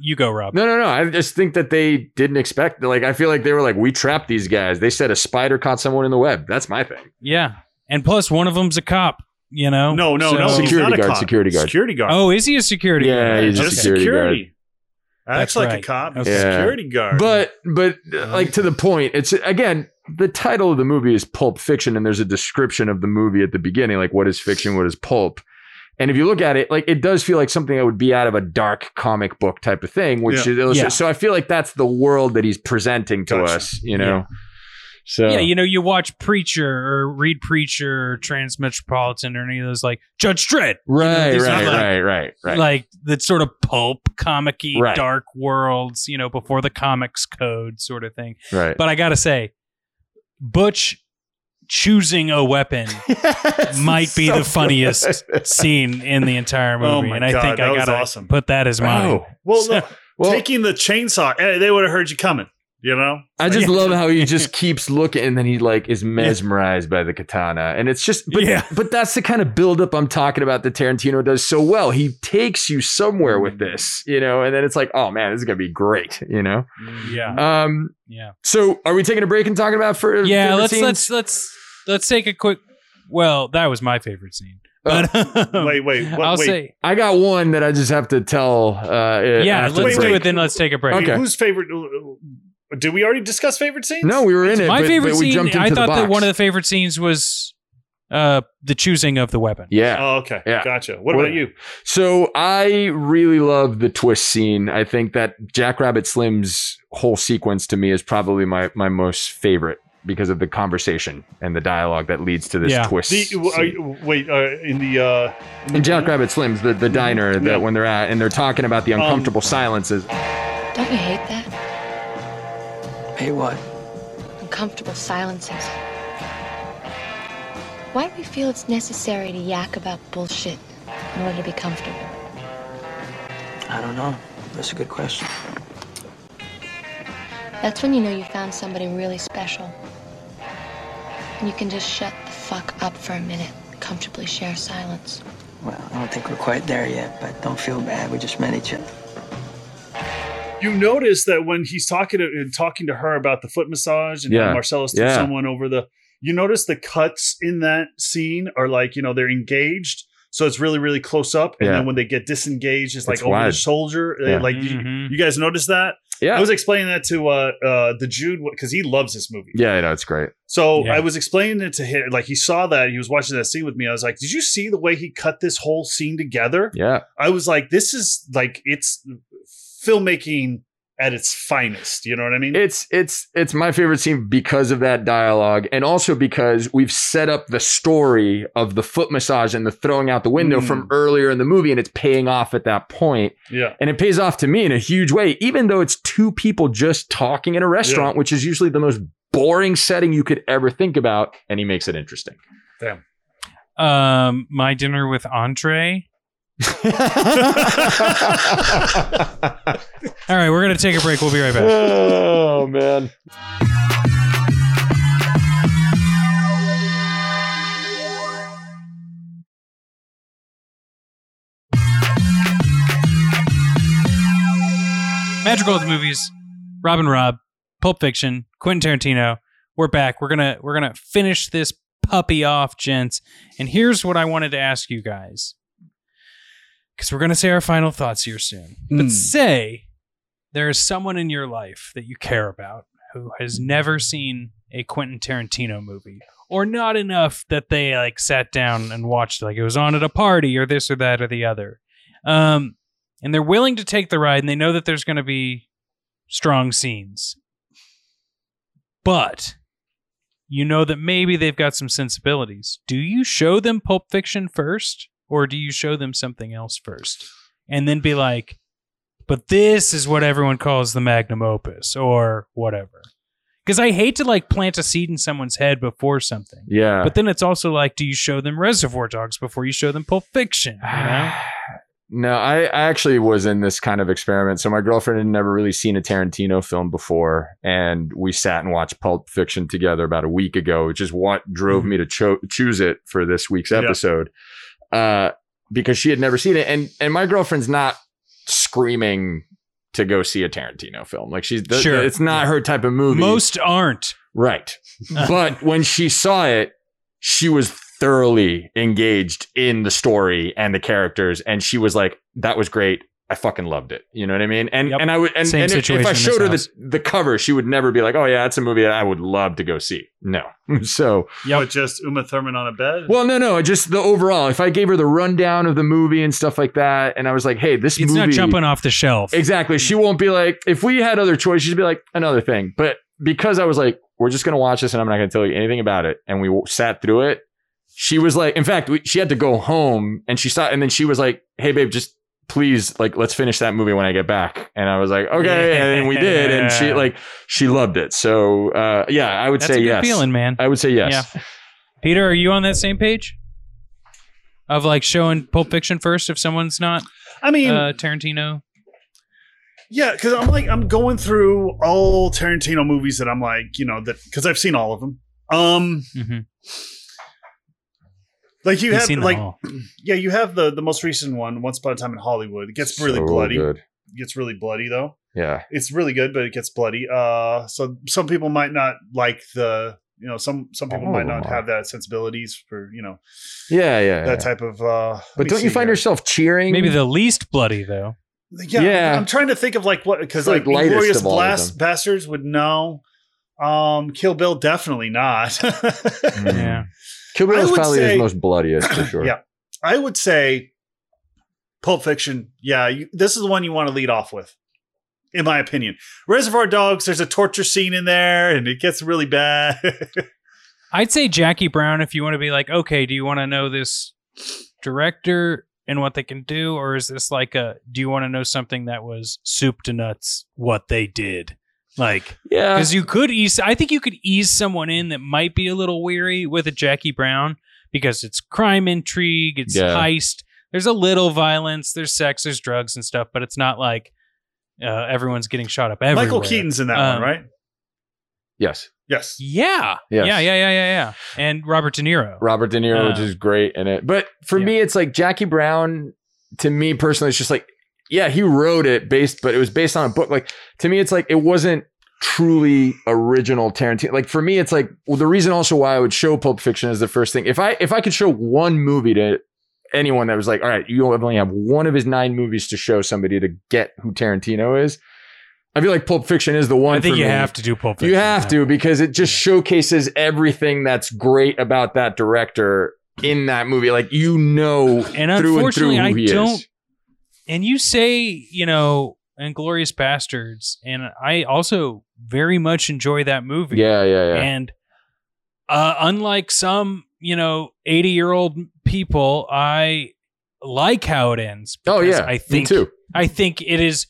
[0.00, 0.54] you go, Rob.
[0.54, 0.86] No, no, no.
[0.86, 2.82] I just think that they didn't expect.
[2.82, 5.58] Like, I feel like they were like, "We trapped these guys." They said a spider
[5.58, 6.46] caught someone in the web.
[6.48, 7.10] That's my thing.
[7.20, 7.52] Yeah.
[7.88, 9.18] And plus one of them's a cop,
[9.50, 9.94] you know?
[9.94, 11.16] no, no, So- no, Security guard, cop.
[11.18, 11.62] security guard.
[11.68, 12.12] security guard.
[12.14, 13.44] Oh, is he a security Yeah, guard?
[13.44, 14.54] he's a just security security.
[15.26, 16.16] That's Acts like a cop.
[16.16, 16.30] Okay.
[16.30, 16.56] Yeah.
[16.58, 17.18] Security guard.
[17.18, 21.24] But, but uh, like to the point, it's again the title of the movie is
[21.24, 24.40] Pulp Fiction, and there's a description of the movie at the beginning, like what is
[24.40, 25.40] fiction, what is pulp.
[26.00, 28.12] And if you look at it, like it does feel like something that would be
[28.12, 30.70] out of a dark comic book type of thing, which Yeah.
[30.70, 30.76] is.
[30.78, 30.88] Yeah.
[30.88, 33.52] So I feel like that's the world that he's presenting to Gotcha.
[33.54, 34.24] us, you know.
[35.06, 39.66] So Yeah, you know, you watch Preacher or read Preacher or Transmetropolitan or any of
[39.66, 40.76] those like Judge Dredd.
[40.86, 42.58] right, these are right, like- right, right, right.
[42.58, 44.94] Like the sort of pulp, comic Right.
[44.96, 48.36] dark worlds, you know, before the comics code sort of thing.
[48.52, 48.76] right.
[48.76, 49.52] But I gotta say,
[50.40, 50.96] Butch
[51.70, 52.88] choosing a weapon
[53.78, 56.90] might be So the funniest scene in the entire movie.
[56.90, 58.26] Oh my and I God, think I gotta awesome.
[58.28, 59.06] put that as mine.
[59.06, 59.86] Oh, well, So- no,
[60.18, 62.46] well, taking the chainsaw, eh, they would have heard you coming.
[62.82, 63.74] You know, I just Yeah.
[63.76, 67.74] love how he just keeps looking and then he like is mesmerized by the katana.
[67.76, 68.64] And it's just but Yeah.
[68.74, 71.90] but that's the kind of buildup I'm talking about that Tarantino does so well.
[71.90, 75.40] He takes you somewhere with this, you know, and then it's like, oh man, this
[75.40, 76.64] is gonna be great, you know?
[77.12, 77.64] Yeah.
[77.64, 78.30] Um Yeah.
[78.42, 80.82] so are we taking a break and talking about for Yeah, let's scenes?
[80.82, 81.56] let's let's
[81.86, 82.58] let's take a quick
[83.08, 84.60] well, that was my favorite scene.
[84.82, 85.12] But
[85.52, 86.46] wait, wait, what, I'll wait.
[86.46, 89.96] say I got one that I just have to tell uh yeah, after the let's
[89.98, 90.14] Wait, do break.
[90.16, 90.94] it then let's take a break.
[90.94, 91.16] Wait, Okay.
[91.18, 91.68] whose favorite?
[92.78, 94.04] Did we already discuss favorite scenes?
[94.04, 95.88] No, we were in it, My but, favorite but we scene into I the thought
[95.88, 96.00] box.
[96.02, 97.52] that one of the favorite scenes was
[98.12, 99.66] uh, the choosing of the weapon.
[99.70, 99.96] Yeah.
[99.98, 100.40] Oh, okay.
[100.46, 100.62] Yeah.
[100.64, 100.94] Gotcha.
[100.96, 101.48] What What- about you?
[101.84, 104.68] So I really love the twist scene.
[104.68, 109.78] I think that Jackrabbit Slim's whole sequence to me is probably my my most favorite
[110.06, 112.84] because of the conversation and the dialogue that leads to this Yeah.
[112.84, 113.10] twist.
[113.10, 113.52] The, scene.
[113.56, 115.32] are you- wait, uh, in the uh,
[115.74, 117.56] in Jackrabbit Slim's, the, the diner that Yeah.
[117.56, 120.04] when they're at and they're talking about the Um, uncomfortable silences.
[120.74, 121.44] Don't you hate that?
[123.18, 123.58] Hey, what?
[124.40, 125.64] Uncomfortable silences.
[127.92, 130.58] Why do we feel it's necessary to yak about bullshit
[131.16, 131.98] in order to be comfortable?
[133.68, 134.14] I don't know.
[134.54, 135.26] That's a good question.
[137.62, 139.70] That's when you know you found somebody really special.
[141.40, 145.22] And you can just shut the fuck up for a minute, comfortably share silence.
[145.62, 148.10] Well, I don't think we're quite there yet, but don't feel bad.
[148.10, 148.84] We just met each other.
[150.62, 154.34] you notice that when he's talking to talking to her about the foot massage and
[154.34, 154.52] how Yeah.
[154.52, 155.14] Marcellus took Yeah.
[155.16, 155.86] someone over the
[156.20, 160.60] you notice the cuts in that scene are like you know they're engaged so it's
[160.60, 161.76] really really close up and Yeah.
[161.76, 163.54] then when they get disengaged it's like It's over the wide.
[163.54, 164.38] shoulder Uh, Yeah.
[164.40, 165.10] like you, Mhm.
[165.10, 166.36] you guys notice that Yeah.
[166.36, 169.72] I was explaining that to uh uh the Jude because he loves this movie yeah,
[169.74, 170.30] I know it's great.
[170.46, 170.94] so Yeah.
[170.96, 173.64] I was explaining it to him like he saw that he was watching that scene
[173.64, 176.16] with me I was like did you see the way he cut this whole scene
[176.16, 177.00] together Yeah.
[177.18, 179.04] I was like, this is like it's
[179.84, 180.62] filmmaking
[181.00, 182.04] at its finest.
[182.04, 182.54] You know what I mean?
[182.54, 187.28] It's it's it's my favorite scene because of that dialogue and also because we've set
[187.28, 190.66] up the story of the foot massage and the throwing out the window Mm.
[190.66, 193.32] from earlier in the movie and it's paying off at that point.
[193.50, 193.74] yeah.
[193.80, 196.68] And it pays off to me in a huge way, even though it's two people
[196.68, 199.00] just talking in a restaurant, which is usually the most
[199.32, 201.34] boring setting you could ever think about.
[201.48, 202.34] And he makes it interesting.
[202.80, 203.04] Damn.
[203.76, 206.06] Um, my dinner with Andre.
[206.62, 206.66] All
[210.36, 211.20] right, we're gonna take a break.
[211.20, 211.62] We'll be right back.
[211.62, 213.10] oh, man.
[225.44, 226.30] Magical Gold movies.
[226.82, 227.36] Robin Rob,
[227.80, 229.38] Pulp Fiction, Quentin Tarantino.
[229.76, 230.20] We're back.
[230.20, 233.20] We're gonna we're gonna finish this puppy off, gents.
[233.58, 235.54] And here's what I wanted to ask you guys,
[237.00, 238.76] because we're gonna say our final thoughts here soon.
[238.90, 239.08] But Hmm.
[239.08, 239.86] say
[240.52, 242.84] there is someone in your life that you care about
[243.14, 246.18] who has never seen a Quentin Tarantino movie,
[246.50, 250.02] or not enough that they like sat down and watched like it was on at
[250.02, 251.80] a party or this or that or the other.
[252.26, 252.76] Um,
[253.22, 255.68] and they're willing to take the ride and they know that there's going to be
[256.28, 257.34] strong scenes.
[259.04, 259.56] But
[260.48, 262.80] you know that maybe they've got some sensibilities.
[262.86, 267.24] Do you show them Pulp Fiction first or do you show them something else first?
[267.68, 268.58] And then be like,
[269.26, 273.00] but this is what everyone calls the magnum opus or whatever.
[273.64, 276.64] Because I hate to like plant a seed in someone's head before something.
[276.66, 277.04] Yeah.
[277.04, 280.04] But then it's also like, do you show them Reservoir Dogs before you show them
[280.04, 280.80] Pulp Fiction?
[280.82, 281.32] You know?
[282.12, 284.58] No, I, I actually was in this kind of experiment.
[284.58, 288.72] So my girlfriend had never really seen a Tarantino film before, and we sat and
[288.72, 291.90] watched Pulp Fiction together about a week ago, which is what drove mm-hmm.
[291.90, 293.82] me to cho- choose it for this week's Yeah.
[294.92, 295.30] Uh,
[295.72, 297.96] because she had never seen it, and and my girlfriend's not
[298.46, 299.44] screaming
[299.92, 301.30] to go see a Tarantino film.
[301.30, 302.02] Like she's th- Sure.
[302.02, 303.20] it's not her type of movie.
[303.20, 304.14] Most aren't.
[304.34, 304.76] Right.
[305.28, 306.72] but when she saw it,
[307.18, 307.70] she was
[308.00, 311.40] thoroughly engaged in the story and the characters.
[311.40, 313.02] And she was like, that was great.
[313.30, 314.02] I fucking loved it.
[314.12, 314.68] You know what I mean?
[314.72, 315.00] And Yep.
[315.00, 317.52] and I would and, Same and if, if I showed her the, the cover, she
[317.52, 319.78] would never be like, Oh yeah, that's a movie that I would love to go
[319.78, 320.08] see.
[320.20, 320.42] No.
[320.82, 323.04] so yeah, But just Uma Thurman on a bed.
[323.08, 324.48] well, no, no, just the overall.
[324.48, 327.32] If I gave her the rundown of the movie and stuff like that, and I
[327.32, 329.32] was like, Hey, this It's movie not jumping off the shelf.
[329.32, 329.78] Exactly.
[329.78, 332.74] She won't be like, if we had other choices, she'd be like, another thing.
[332.76, 335.28] But because I was like, we're just going to watch this and I'm not going
[335.28, 336.18] to tell you anything about it.
[336.26, 337.40] And we sat through it.
[337.94, 340.80] She was like, in fact, we, she had to go home and she saw, and
[340.82, 342.16] then she was like, hey, babe, just
[342.50, 344.70] please, like, let's finish that movie when I get back.
[344.74, 345.76] And I was like, okay.
[345.78, 346.50] And we did.
[346.50, 348.12] And she, like, she loved it.
[348.12, 350.04] So, uh, yeah, I would That's say a good yes.
[350.04, 350.56] feeling, man.
[350.58, 351.32] I would say yes.
[351.34, 351.42] Yeah.
[352.02, 353.36] Peter, are you on that same page?
[354.68, 357.02] Of like showing Pulp Fiction first if someone's not
[357.42, 358.62] I mean, uh, Tarantino?
[359.90, 364.00] yeah, because I'm like I'm going through all Tarantino movies that I'm like, you know,
[364.04, 365.18] that because I've seen all of them.
[365.52, 366.38] Um, Mm-hmm.
[368.64, 369.54] Like you You've have seen them like
[370.04, 372.68] yeah, you have the the most recent one, Once Upon a Time in Hollywood.
[372.68, 373.56] It gets really So bloody.
[373.56, 373.76] good.
[373.78, 375.16] It gets really bloody though.
[375.34, 375.62] Yeah.
[375.70, 377.06] It's really good, but it gets bloody.
[377.12, 379.98] Uh, so some people might not like the.
[380.22, 381.54] You know, some some people All might not are.
[381.54, 383.18] have that sensibilities for you know
[383.70, 384.00] Yeah.
[384.00, 384.24] Yeah.
[384.26, 384.36] that yeah.
[384.36, 384.82] type of.
[384.82, 385.92] uh But don't you find here.
[385.92, 386.72] yourself cheering?
[386.72, 388.16] Maybe the least bloody though.
[388.50, 389.16] Yeah, Yeah.
[389.16, 391.78] I'm trying to think of like what because like like, Glorious of all of Blast.
[391.78, 393.00] Bastards would know.
[393.62, 395.58] Um, Kill Bill definitely not.
[396.44, 396.84] Yeah.
[397.46, 399.24] Kill I is would probably say- his most bloodiest for sure.
[399.24, 399.40] Yeah.
[399.82, 400.72] I would say
[401.82, 402.52] Pulp Fiction.
[402.60, 404.54] Yeah, you, this is the one you want to lead off with,
[405.32, 405.96] in my opinion.
[406.28, 407.06] Reservoir Dogs.
[407.06, 409.78] There's a torture scene in there, and it gets really bad.
[410.92, 413.46] I'd say Jackie Brown if you want to be like, okay, do you want to
[413.46, 414.12] know this
[414.82, 418.28] director and what they can do, or is this like a do you want to
[418.28, 421.56] know something that was soup to nuts what they did?
[421.98, 422.74] Like, Yeah.
[422.74, 425.74] because you could ease, I think you could ease someone in that might be a
[425.74, 427.56] little weary with a Jackie Brown
[427.92, 429.94] because it's crime intrigue, it's Yeah.
[429.96, 430.44] heist.
[430.72, 434.12] There's a little violence, there's sex, there's drugs and stuff, but it's not like
[434.82, 436.24] uh, everyone's getting shot up everywhere.
[436.24, 437.44] Michael Keaton's in that Um, one, right?
[438.58, 438.88] Yes.
[439.08, 439.36] Yes.
[439.38, 440.26] Yeah, Yes.
[440.26, 442.38] yeah, yeah, yeah, yeah, yeah, and Robert De Niro.
[442.40, 444.06] Robert De Niro, which Uh, is great in it.
[444.06, 444.64] But for yeah.
[444.64, 446.12] me, it's like Jackie Brown.
[446.58, 447.66] To me personally, it's just like,
[448.10, 450.28] yeah, he wrote it based, but it was based on a book.
[450.28, 451.84] Like to me, it's like it wasn't
[452.20, 454.12] truly original Tarantino.
[454.12, 456.90] Like for me, it's like well, the reason also why I would show Pulp Fiction
[456.90, 457.46] is the first thing.
[457.46, 459.38] If I if I could show one movie to
[459.94, 462.76] anyone that was like, all right, you only have one of his nine movies to
[462.76, 464.98] show somebody to get who Tarantino is.
[465.76, 466.96] I feel like Pulp Fiction is the one.
[466.96, 467.30] I think you me.
[467.30, 468.10] have to do Pulp Fiction.
[468.10, 473.68] You have to because it just showcases everything that's great about that director in that
[473.68, 473.92] movie.
[473.92, 476.66] Like you know, And through unfortunately, and I through who he don't.
[477.50, 483.76] And you say, you know, Inglourious Basterds, and I also very much enjoy that movie.
[483.76, 484.40] Yeah, yeah, yeah.
[484.40, 484.72] And
[485.68, 490.10] uh, unlike some, you know, eighty-year-old people, I
[490.62, 491.78] like how it ends.
[491.88, 492.90] oh yeah, I think me too.
[493.14, 494.06] I think it is.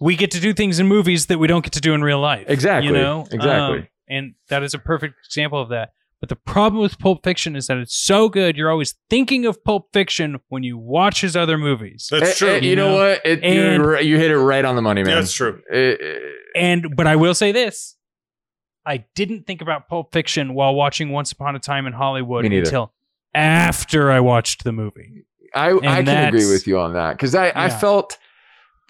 [0.00, 2.20] We get to do things in movies that we don't get to do in real
[2.20, 2.46] life.
[2.48, 3.78] Exactly, You know exactly.
[3.80, 5.90] Um, and that is a perfect example of that.
[6.22, 8.56] But the problem with Pulp Fiction is that it's so good.
[8.56, 12.06] You're always thinking of Pulp Fiction when you watch his other movies.
[12.12, 12.54] That's true.
[12.62, 12.96] you, you know, know?
[13.08, 13.26] what?
[13.26, 15.16] It, And- you're right- you hit it right on the money, man.
[15.16, 15.60] That's true.
[15.68, 16.18] Eh, eh,
[16.54, 17.96] And but I will say this.
[18.86, 22.92] I didn't think about Pulp Fiction while watching Once Upon a Time in Hollywood until
[23.34, 25.24] after I watched the movie.
[25.52, 28.16] I I can agree with you on that because I I felt.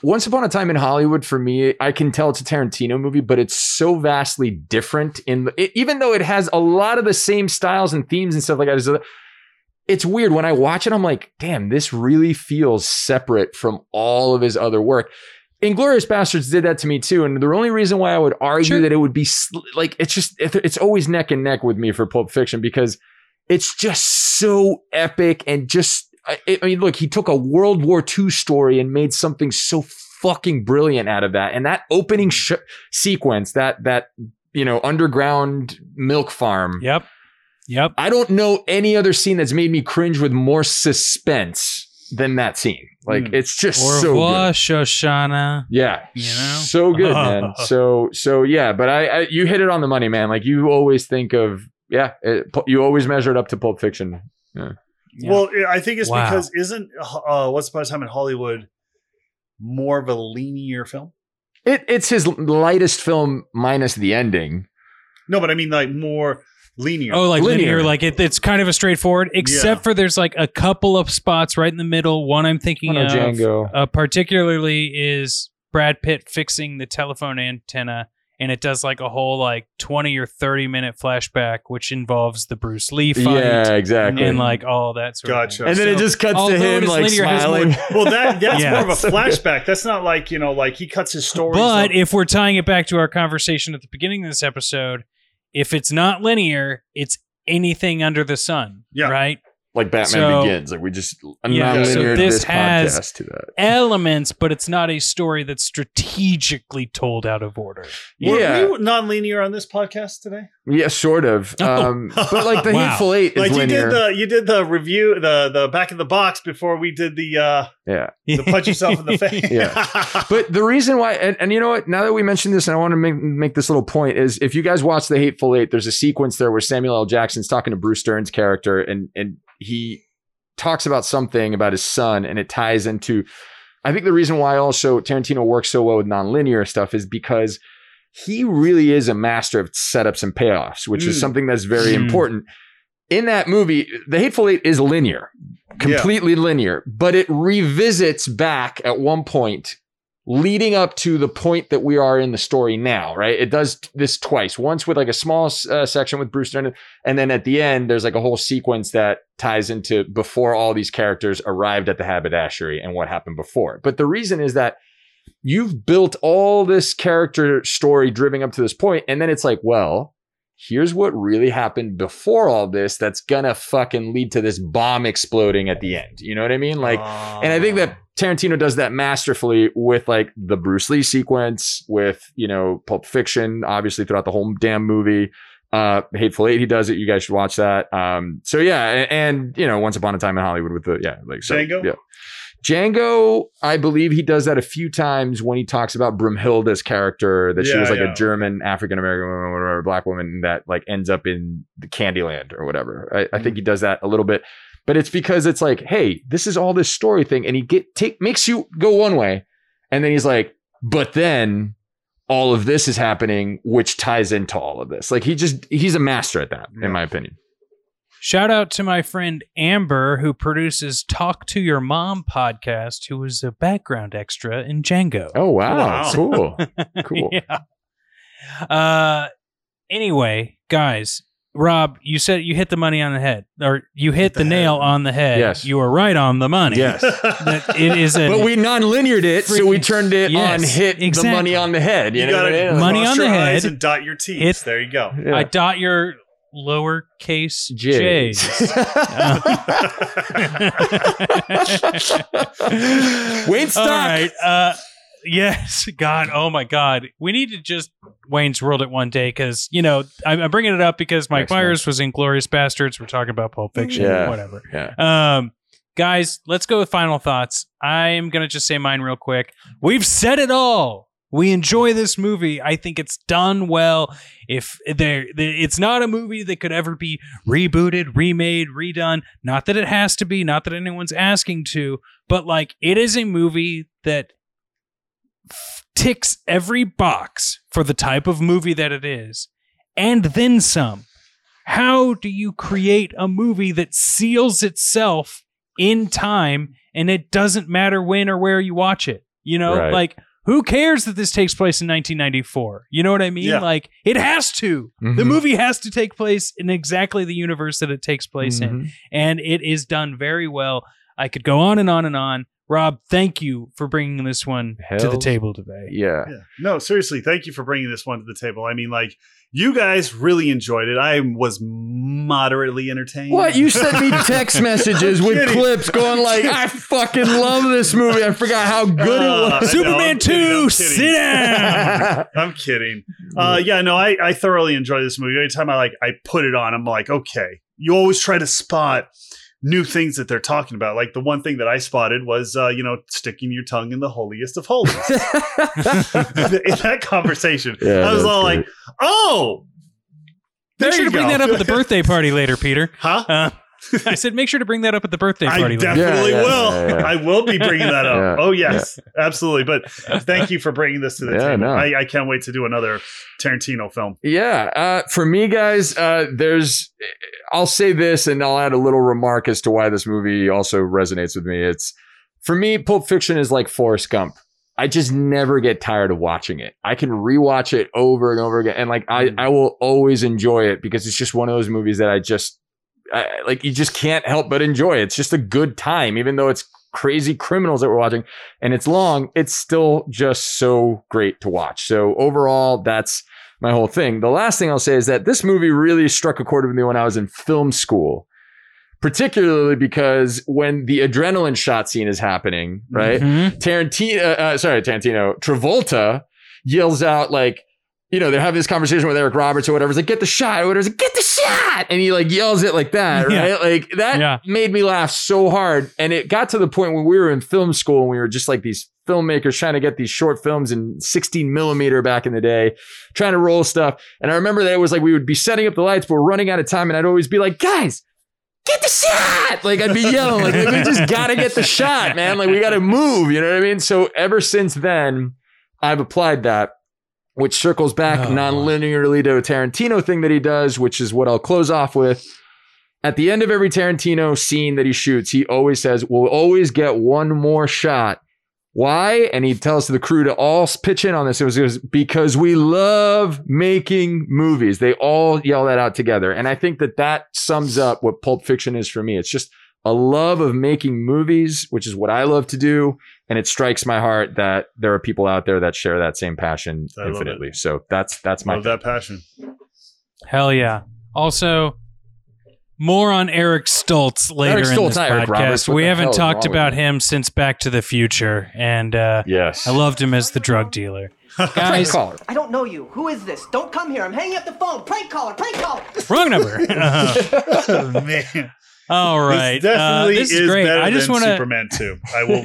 [0.03, 3.21] Once Upon a Time in Hollywood, for me, I can tell it's a Tarantino movie,
[3.21, 5.21] but it's so vastly different.
[5.21, 8.35] In the, it, even though it has a lot of the same styles and themes
[8.35, 9.03] and stuff like that,
[9.87, 10.93] it's weird when I watch it.
[10.93, 15.11] I'm like, damn, this really feels separate from all of his other work.
[15.63, 18.65] Inglourious Basterds did that to me too, and the only reason why I would argue
[18.65, 18.81] Sure.
[18.81, 21.93] that it would be sl- like it's just it's always neck and neck with me
[21.93, 22.99] for Pulp Fiction because
[23.49, 24.05] it's just
[24.39, 28.79] so epic and just I, I mean, look, he took a World War II story
[28.79, 29.83] and made something so
[30.21, 32.53] fucking brilliant out of that, and that opening sh-
[32.93, 34.09] sequence, that that
[34.53, 36.79] you know underground milk farm.
[36.83, 37.05] Yep.
[37.69, 37.93] Yep.
[37.97, 42.59] I don't know any other scene that's made me cringe with more suspense than that
[42.59, 42.87] scene.
[43.07, 43.35] Like Hmm.
[43.35, 44.55] it's just Au so revoir, good.
[44.55, 45.65] Shoshana.
[45.71, 46.61] Yeah, You know?
[46.63, 47.53] so good, man.
[47.67, 50.29] So so yeah, but I, I you hit it on the money, man.
[50.29, 54.23] Like you always think of yeah, it, you always measure it up to Pulp Fiction.
[54.55, 54.73] Yeah.
[55.23, 56.25] Well, I think it's Wow.
[56.31, 58.69] because isn't uh, Once Upon a Time in Hollywood
[59.61, 61.13] more of a linear film?
[61.65, 64.67] It it's his lightest film minus the ending.
[65.29, 66.43] No, but I mean like more
[66.77, 67.15] linear.
[67.15, 67.83] Oh, like linear, Linear.
[67.83, 69.83] like it, it's kind of a straightforward, except Yeah.
[69.83, 72.27] for there's like a couple of spots right in the middle.
[72.27, 73.71] One I'm thinking no, of, Django.
[73.73, 78.09] uh, particularly is Brad Pitt fixing the telephone antenna,
[78.43, 82.57] and it does like a whole like 20 or 30 minute flashback, which involves the
[82.57, 84.25] Bruce Lee fight Yeah, exactly.
[84.25, 85.63] and like all that sort Gotcha.
[85.63, 85.87] of and thing.
[85.87, 87.77] then it just cuts to him like linear, it has more- smiling.
[87.95, 88.73] well, that that's Yeah.
[88.73, 89.15] more of a So good.
[89.17, 89.65] flashback.
[89.65, 91.95] That's not like you know, like he cuts his story But up.
[91.95, 95.05] if we're tying it back to our conversation at the beginning of this episode,
[95.55, 98.85] if it's not linear, it's anything under the sun.
[98.93, 99.09] Yeah.
[99.09, 99.39] Right?
[99.75, 100.71] Like Batman So- Begins.
[100.73, 101.17] Like we just
[101.49, 103.45] Yeah, so this, this has- podcast to that.
[103.57, 107.87] Elements, but it's not a story that's strategically told out of order.
[108.21, 108.67] Were Yeah.
[108.67, 110.43] we non-linear on this podcast today?
[110.67, 111.55] Yeah, sort of.
[111.61, 111.91] Oh.
[111.91, 112.91] Um, but like the Wow.
[112.91, 115.99] Hateful Eight is like you did the you did the review the the back of
[115.99, 118.11] the box before we did the uh yeah.
[118.27, 119.51] the punch yourself in the face.
[119.51, 120.23] Yeah.
[120.29, 121.89] But the reason why, and, and you know what?
[121.89, 124.39] Now that we mentioned this, and I want to make, make this little point is,
[124.41, 127.07] if you guys watch The Hateful Eight, there's a sequence there where Samuel L.
[127.07, 130.03] Jackson's talking to Bruce Dern's character, and and he
[130.57, 133.25] talks about something about his son, and it ties into.
[133.85, 137.59] I think the reason why also Tarantino works so well with nonlinear stuff is because
[138.13, 141.21] he really is a master of setups and payoffs, which is Mm.
[141.21, 142.03] something that's very Mm.
[142.03, 142.45] important.
[143.11, 145.31] In that movie, The Hateful Eight is linear,
[145.81, 149.77] completely linear, but it revisits back at one point
[150.27, 153.39] leading up to the point that we are in the story now, right?
[153.39, 154.57] It does this twice.
[154.57, 156.73] Once with like a small uh, section with Bruce Dern,
[157.05, 160.75] and then at the end there's like a whole sequence that ties into before all
[160.75, 163.81] these characters arrived at the haberdashery and what happened before.
[163.83, 164.77] But the reason is that
[165.43, 169.59] you've built all this character story driving up to this point, and then it's like,
[169.65, 170.15] well,
[170.69, 175.69] here's what really happened before all this that's gonna fucking lead to this bomb exploding
[175.69, 176.21] at the end.
[176.21, 176.79] You know what I mean?
[176.79, 181.85] Like, and I think that Tarantino does that masterfully with like the Bruce Lee sequence,
[181.89, 185.31] with you know Pulp Fiction, obviously throughout the whole damn movie.
[185.73, 186.99] Uh, Hateful Eight, he does it.
[186.99, 187.91] You guys should watch that.
[187.95, 190.99] Um, so yeah, and, and you know, Once Upon a Time in Hollywood with the
[191.03, 191.83] yeah, like so, Django?
[191.83, 191.93] Yeah.
[192.63, 197.53] Django, I believe he does that a few times when he talks about Broomhilda's character,
[197.55, 198.13] that she was like yeah.
[198.13, 201.89] a German African American woman or whatever, black woman that like ends up in the
[201.89, 203.11] Candyland or whatever.
[203.13, 203.43] I, I Mm-hmm.
[203.45, 204.43] think he does that a little bit,
[204.87, 207.95] but it's because it's like, hey, this is all this story thing, and he get
[207.95, 209.45] take makes you go one way,
[209.91, 211.75] and then he's like, but then
[212.29, 215.11] all of this is happening, which ties into all of this.
[215.11, 216.87] Like he just he's a master at that, Yeah.
[216.87, 217.37] in my opinion.
[218.25, 223.43] Shout out to my friend Amber, who produces Talk to Your Mom podcast, who was
[223.43, 225.29] a background extra in Django.
[225.35, 226.13] Oh wow, Wow.
[226.15, 226.57] cool,
[227.05, 227.31] cool.
[227.33, 227.59] yeah.
[228.71, 229.29] Uh,
[229.91, 231.23] anyway, guys,
[231.55, 234.45] Rob, you said you hit the money on the head, or you hit the the,
[234.45, 235.39] nail on the head.
[235.39, 235.67] Yes.
[235.67, 236.79] you were right on the money.
[236.79, 237.03] Yes.
[237.23, 240.99] That it is a But we non-lineared it, so we turned it Yes, on hit
[241.15, 242.15] the money on the head.
[242.15, 242.81] You, You know what I gotta mean?
[242.81, 243.65] Money on the head.
[243.65, 244.41] and dot your T's.
[244.41, 245.13] Hit- there you go.
[245.23, 245.37] Yeah.
[245.37, 246.15] I dot your
[246.55, 248.41] lowercase J's.
[248.41, 248.61] j's.
[253.49, 253.87] Wayne Stock.
[253.87, 254.31] All right.
[254.43, 254.73] Uh,
[255.25, 255.89] yes.
[255.97, 256.29] God.
[256.33, 257.09] Oh my God.
[257.19, 257.91] We need to just
[258.29, 261.43] Wayne's World it one day because you know I'm, I'm bringing it up because Mike
[261.43, 263.01] Next Myers was in Glorious Bastards.
[263.01, 264.05] We're talking about Pulp Fiction.
[264.05, 264.29] Yeah.
[264.29, 264.63] Whatever.
[264.73, 265.37] Yeah.
[265.37, 265.53] Um,
[265.97, 267.67] guys, let's go with final thoughts.
[267.83, 269.53] I am gonna just say mine real quick.
[269.81, 271.11] We've said it all.
[271.33, 272.61] We enjoy this movie.
[272.61, 274.15] I think it's done well.
[274.49, 277.19] If there, it's not a movie that could ever be
[277.49, 279.23] rebooted, remade, redone.
[279.43, 280.45] Not that it has to be.
[280.45, 282.01] Not that anyone's asking to.
[282.29, 284.35] But like, it is a movie that
[285.95, 289.49] ticks every box for the type of movie that it is,
[289.97, 291.05] and then some.
[291.67, 295.45] How do you create a movie that seals itself
[295.79, 299.25] in time and it doesn't matter when or where you watch it?
[299.45, 299.93] You know, Right.
[299.93, 302.87] like who cares that this takes place in 1994?
[302.91, 303.45] You know what I mean?
[303.45, 303.61] Yeah.
[303.61, 304.91] Like it has to.
[305.01, 305.27] The Mhm.
[305.27, 308.89] movie has to take place in exactly the universe that it takes place in Mhm.
[309.13, 310.83] and it is done very well.
[311.17, 312.47] I could go on and on and on.
[312.73, 315.89] Rob, thank you for bringing this one to the table today.
[315.91, 316.25] Yeah.
[316.27, 316.37] Yeah.
[316.59, 318.65] No, seriously, thank you for bringing this one to the table.
[318.65, 319.15] I mean, like,
[319.51, 320.97] you guys really enjoyed it.
[320.97, 323.33] I was moderately entertained.
[323.33, 323.55] What?
[323.55, 325.53] You sent me text messages with kidding.
[325.55, 328.25] clips going like, I fucking love this movie.
[328.25, 329.71] I forgot how good Uh, it was.
[329.71, 330.71] Superman I'm 2, I'm kidding.
[330.71, 332.27] sit down.
[332.35, 333.03] I'm kidding.
[333.37, 335.35] Uh, yeah, no, I, I thoroughly enjoy this movie.
[335.37, 337.61] Every time I like I put it on, I'm like, okay.
[337.77, 339.09] You always try to spot
[339.63, 340.97] new things that they're talking about.
[340.97, 344.01] Like the one thing that I spotted was, uh, you know, sticking your tongue in
[344.01, 344.95] the holiest of holies.
[345.11, 348.57] in that conversation, Yeah, I was that's all great.
[348.59, 348.67] like,
[349.01, 349.67] oh.
[350.79, 352.91] Make there sure you to bring that up at the birthday party later, Peter.
[352.99, 353.25] Huh?
[353.29, 353.51] Uh,
[354.07, 355.79] I said make sure to bring that up at the birthday party later.
[355.81, 356.73] definitely Yeah, yeah, will.
[356.73, 357.05] yeah, yeah.
[357.07, 358.13] I will be bringing that up.
[358.39, 359.65] Yeah, oh yes, absolutely.
[359.65, 359.91] But
[360.23, 361.59] thank you for bringing this to the Yeah, table.
[361.59, 361.73] no.
[361.73, 363.01] I, I can't wait to do another
[363.43, 364.17] Tarantino film.
[364.23, 366.93] Yeah, uh, for me, guys, uh, there's.
[367.53, 370.79] I'll say this, and I'll add a little remark as to why this movie also
[370.81, 371.63] resonates with me.
[371.63, 371.93] It's
[372.41, 374.35] for me, Pulp Fiction is like Forrest Gump.
[374.79, 376.75] I just never get tired of watching it.
[376.83, 379.35] I can rewatch it over and over again, and like I, Mm.
[379.39, 382.59] I will always enjoy it because it's just one of those movies that I just,
[383.13, 384.97] I, like, you just can't help but enjoy.
[384.99, 388.25] It's just a good time, even though it's crazy criminals that we're watching
[388.61, 389.29] and it's long.
[389.35, 391.87] It's still just so great to watch.
[391.87, 393.23] So overall, that's
[393.61, 394.21] my whole thing.
[394.21, 396.83] The last thing I'll say is that this movie really struck a chord with me
[396.83, 398.27] when I was in film school,
[399.01, 403.21] particularly because when the adrenaline shot scene is happening, right?
[403.21, 403.59] Mhm.
[403.59, 406.23] Tarantino, uh, uh, sorry, Tarantino, Travolta
[406.65, 407.65] yells out like,
[408.11, 409.91] you know, they're having this conversation with Eric Roberts or whatever.
[409.91, 410.63] It's like, get the shot.
[410.63, 410.81] Or whatever.
[410.81, 411.87] It's like, get the shot.
[411.91, 413.51] And he like yells it like that, Yeah.
[413.53, 413.61] right?
[413.61, 414.39] Like that Yeah.
[414.47, 415.91] made me laugh so hard.
[415.99, 418.29] And it got to the point when we were in film school and we were
[418.29, 422.33] just like these filmmakers trying to get these short films in 16 millimeter back in
[422.33, 422.77] the day,
[423.15, 424.01] trying to roll stuff.
[424.21, 426.15] And I remember that it was like we would be setting up the lights, but
[426.15, 426.89] we're running out of time.
[426.91, 428.03] And I'd always be like, guys,
[428.65, 429.65] get the shot.
[429.65, 432.39] Like I'd be yelling, like, we just gotta get the shot, man.
[432.39, 433.33] Like we gotta move.
[433.33, 433.81] You know what I mean?
[433.81, 435.35] So ever since then,
[435.83, 436.71] I've applied that,
[437.35, 438.33] which circles back Oh.
[438.33, 442.25] non-linearly to a Tarantino thing that he does, which is what I'll close off with.
[443.05, 446.71] At the end of every Tarantino scene that he shoots, he always says, We'll always
[446.71, 448.21] get one more shot.
[448.75, 449.29] Why?
[449.35, 451.41] And he tells the crew to all pitch in on this.
[451.41, 454.79] It was, it was because we love making movies.
[454.79, 456.33] They all yell that out together.
[456.33, 459.19] And I think that that sums up what Pulp Fiction is for me.
[459.19, 459.51] It's just
[459.85, 462.97] a love of making movies, which is what I love to do.
[463.33, 466.37] And it strikes my heart that there are people out there that share that same
[466.37, 467.55] passion I infinitely.
[467.55, 469.23] So that's, that's my Love that passion.
[470.27, 470.83] Hell yeah.
[471.15, 471.79] Also,
[472.77, 475.29] more on Eric Stoltz later Eric in this podcast.
[475.29, 475.67] Roberts.
[475.67, 476.81] We haven't talked wrong with about you?
[476.81, 479.67] him since Back to the Future, and uh, Yes.
[479.67, 481.11] I loved him as the drug dealer.
[481.37, 482.19] Prank Guys, caller.
[482.29, 482.85] I don't know you.
[482.91, 483.47] Who is this?
[483.51, 484.03] Don't come here.
[484.05, 484.85] I'm hanging up the phone.
[484.85, 485.33] Prank caller.
[485.33, 485.83] Prank caller.
[486.11, 486.59] wrong number.
[487.69, 488.53] Oh, man.
[488.93, 489.55] All right.
[489.55, 490.65] This definitely uh, this is, is great.
[490.65, 491.33] better I just than want to.
[491.33, 491.97] Superman 2.
[492.15, 492.43] I will.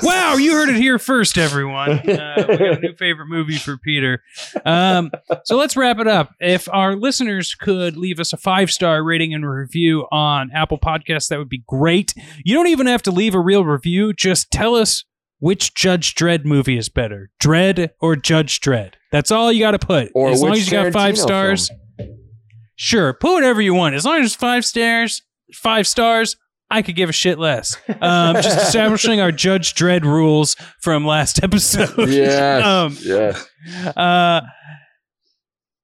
[0.02, 1.90] Wow, you heard it here first, everyone.
[1.90, 2.02] Uh,
[2.48, 4.22] we got a new favorite movie for Peter.
[4.64, 5.10] Um,
[5.44, 6.32] so let's wrap it up.
[6.40, 11.28] If our listeners could leave us a five star rating and review on Apple Podcasts,
[11.28, 12.12] that would be great.
[12.44, 14.12] You don't even have to leave a real review.
[14.12, 15.04] Just tell us
[15.38, 18.94] which Judge Dredd movie is better, Dredd or Judge Dredd.
[19.12, 20.10] That's all you got to put.
[20.14, 21.70] Or as long which as you got five Tarantino stars,
[22.76, 23.94] sure, put whatever you want.
[23.94, 25.22] As long as it's five stars,
[25.52, 26.36] five stars.
[26.70, 27.76] I could give a shit less.
[28.00, 32.08] Um, just establishing our Judge Dredd rules from last episode.
[32.08, 32.64] Yes.
[32.64, 33.46] um, yes.
[33.96, 34.40] uh,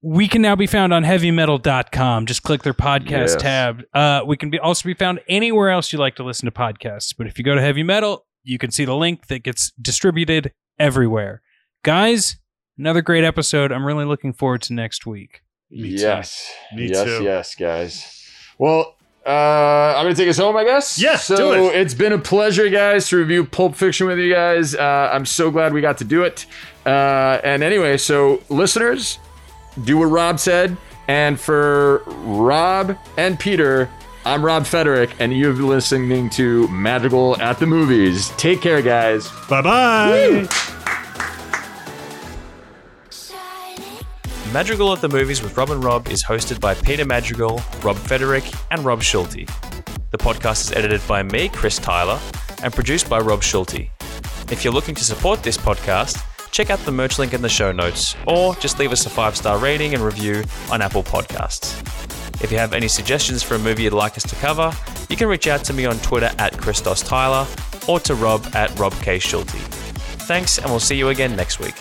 [0.02, 2.26] we can now be found on heavymetal.com.
[2.26, 3.36] Just click their podcast Yes.
[3.36, 3.82] tab.
[3.92, 7.14] Uh, we can be also be found anywhere else you like to listen to podcasts.
[7.16, 10.52] But if you go to Heavy Metal, you can see the link that gets distributed
[10.78, 11.42] everywhere.
[11.84, 12.36] Guys,
[12.78, 13.70] another great episode.
[13.70, 15.42] I'm really looking forward to next week.
[15.70, 16.02] Me too.
[16.02, 16.50] yes.
[16.74, 17.22] Me yes, too.
[17.22, 18.24] yes, guys.
[18.58, 18.96] Well,
[19.26, 20.98] uh, I'm gonna take us home, I guess.
[21.00, 21.74] Yeah, So it.
[21.74, 24.74] has been a pleasure, guys, to review Pulp Fiction with you guys.
[24.74, 26.46] Uh, I'm so glad we got to do it.
[26.86, 29.18] Uh, and anyway, so listeners,
[29.84, 30.76] do what Rob said.
[31.08, 33.90] And for Rob and Peter,
[34.24, 38.28] I'm Rob Federick, and you've been listening to Madrigal at the Movies.
[38.36, 39.28] Take care, guys.
[39.48, 40.79] bye bye.
[44.52, 48.42] Madrigal at the Movies with Rob and Rob is hosted by Peter Madrigal, Rob Federick,
[48.72, 49.46] and Rob Schulte.
[50.10, 52.18] The podcast is edited by me, Chris Tyler,
[52.64, 53.88] and produced by Rob Schulte.
[54.50, 56.20] If you're looking to support this podcast,
[56.50, 59.36] check out the merch link in the show notes, or just leave us a five
[59.36, 60.42] star rating and review
[60.72, 61.80] on Apple Podcasts.
[62.42, 64.72] If you have any suggestions for a movie you'd like us to cover,
[65.08, 67.46] you can reach out to me on Twitter at Christos Tyler
[67.86, 69.20] or to Rob at Rob K.
[69.20, 69.50] Schulte.
[70.26, 71.76] Thanks, and we'll see you again next week.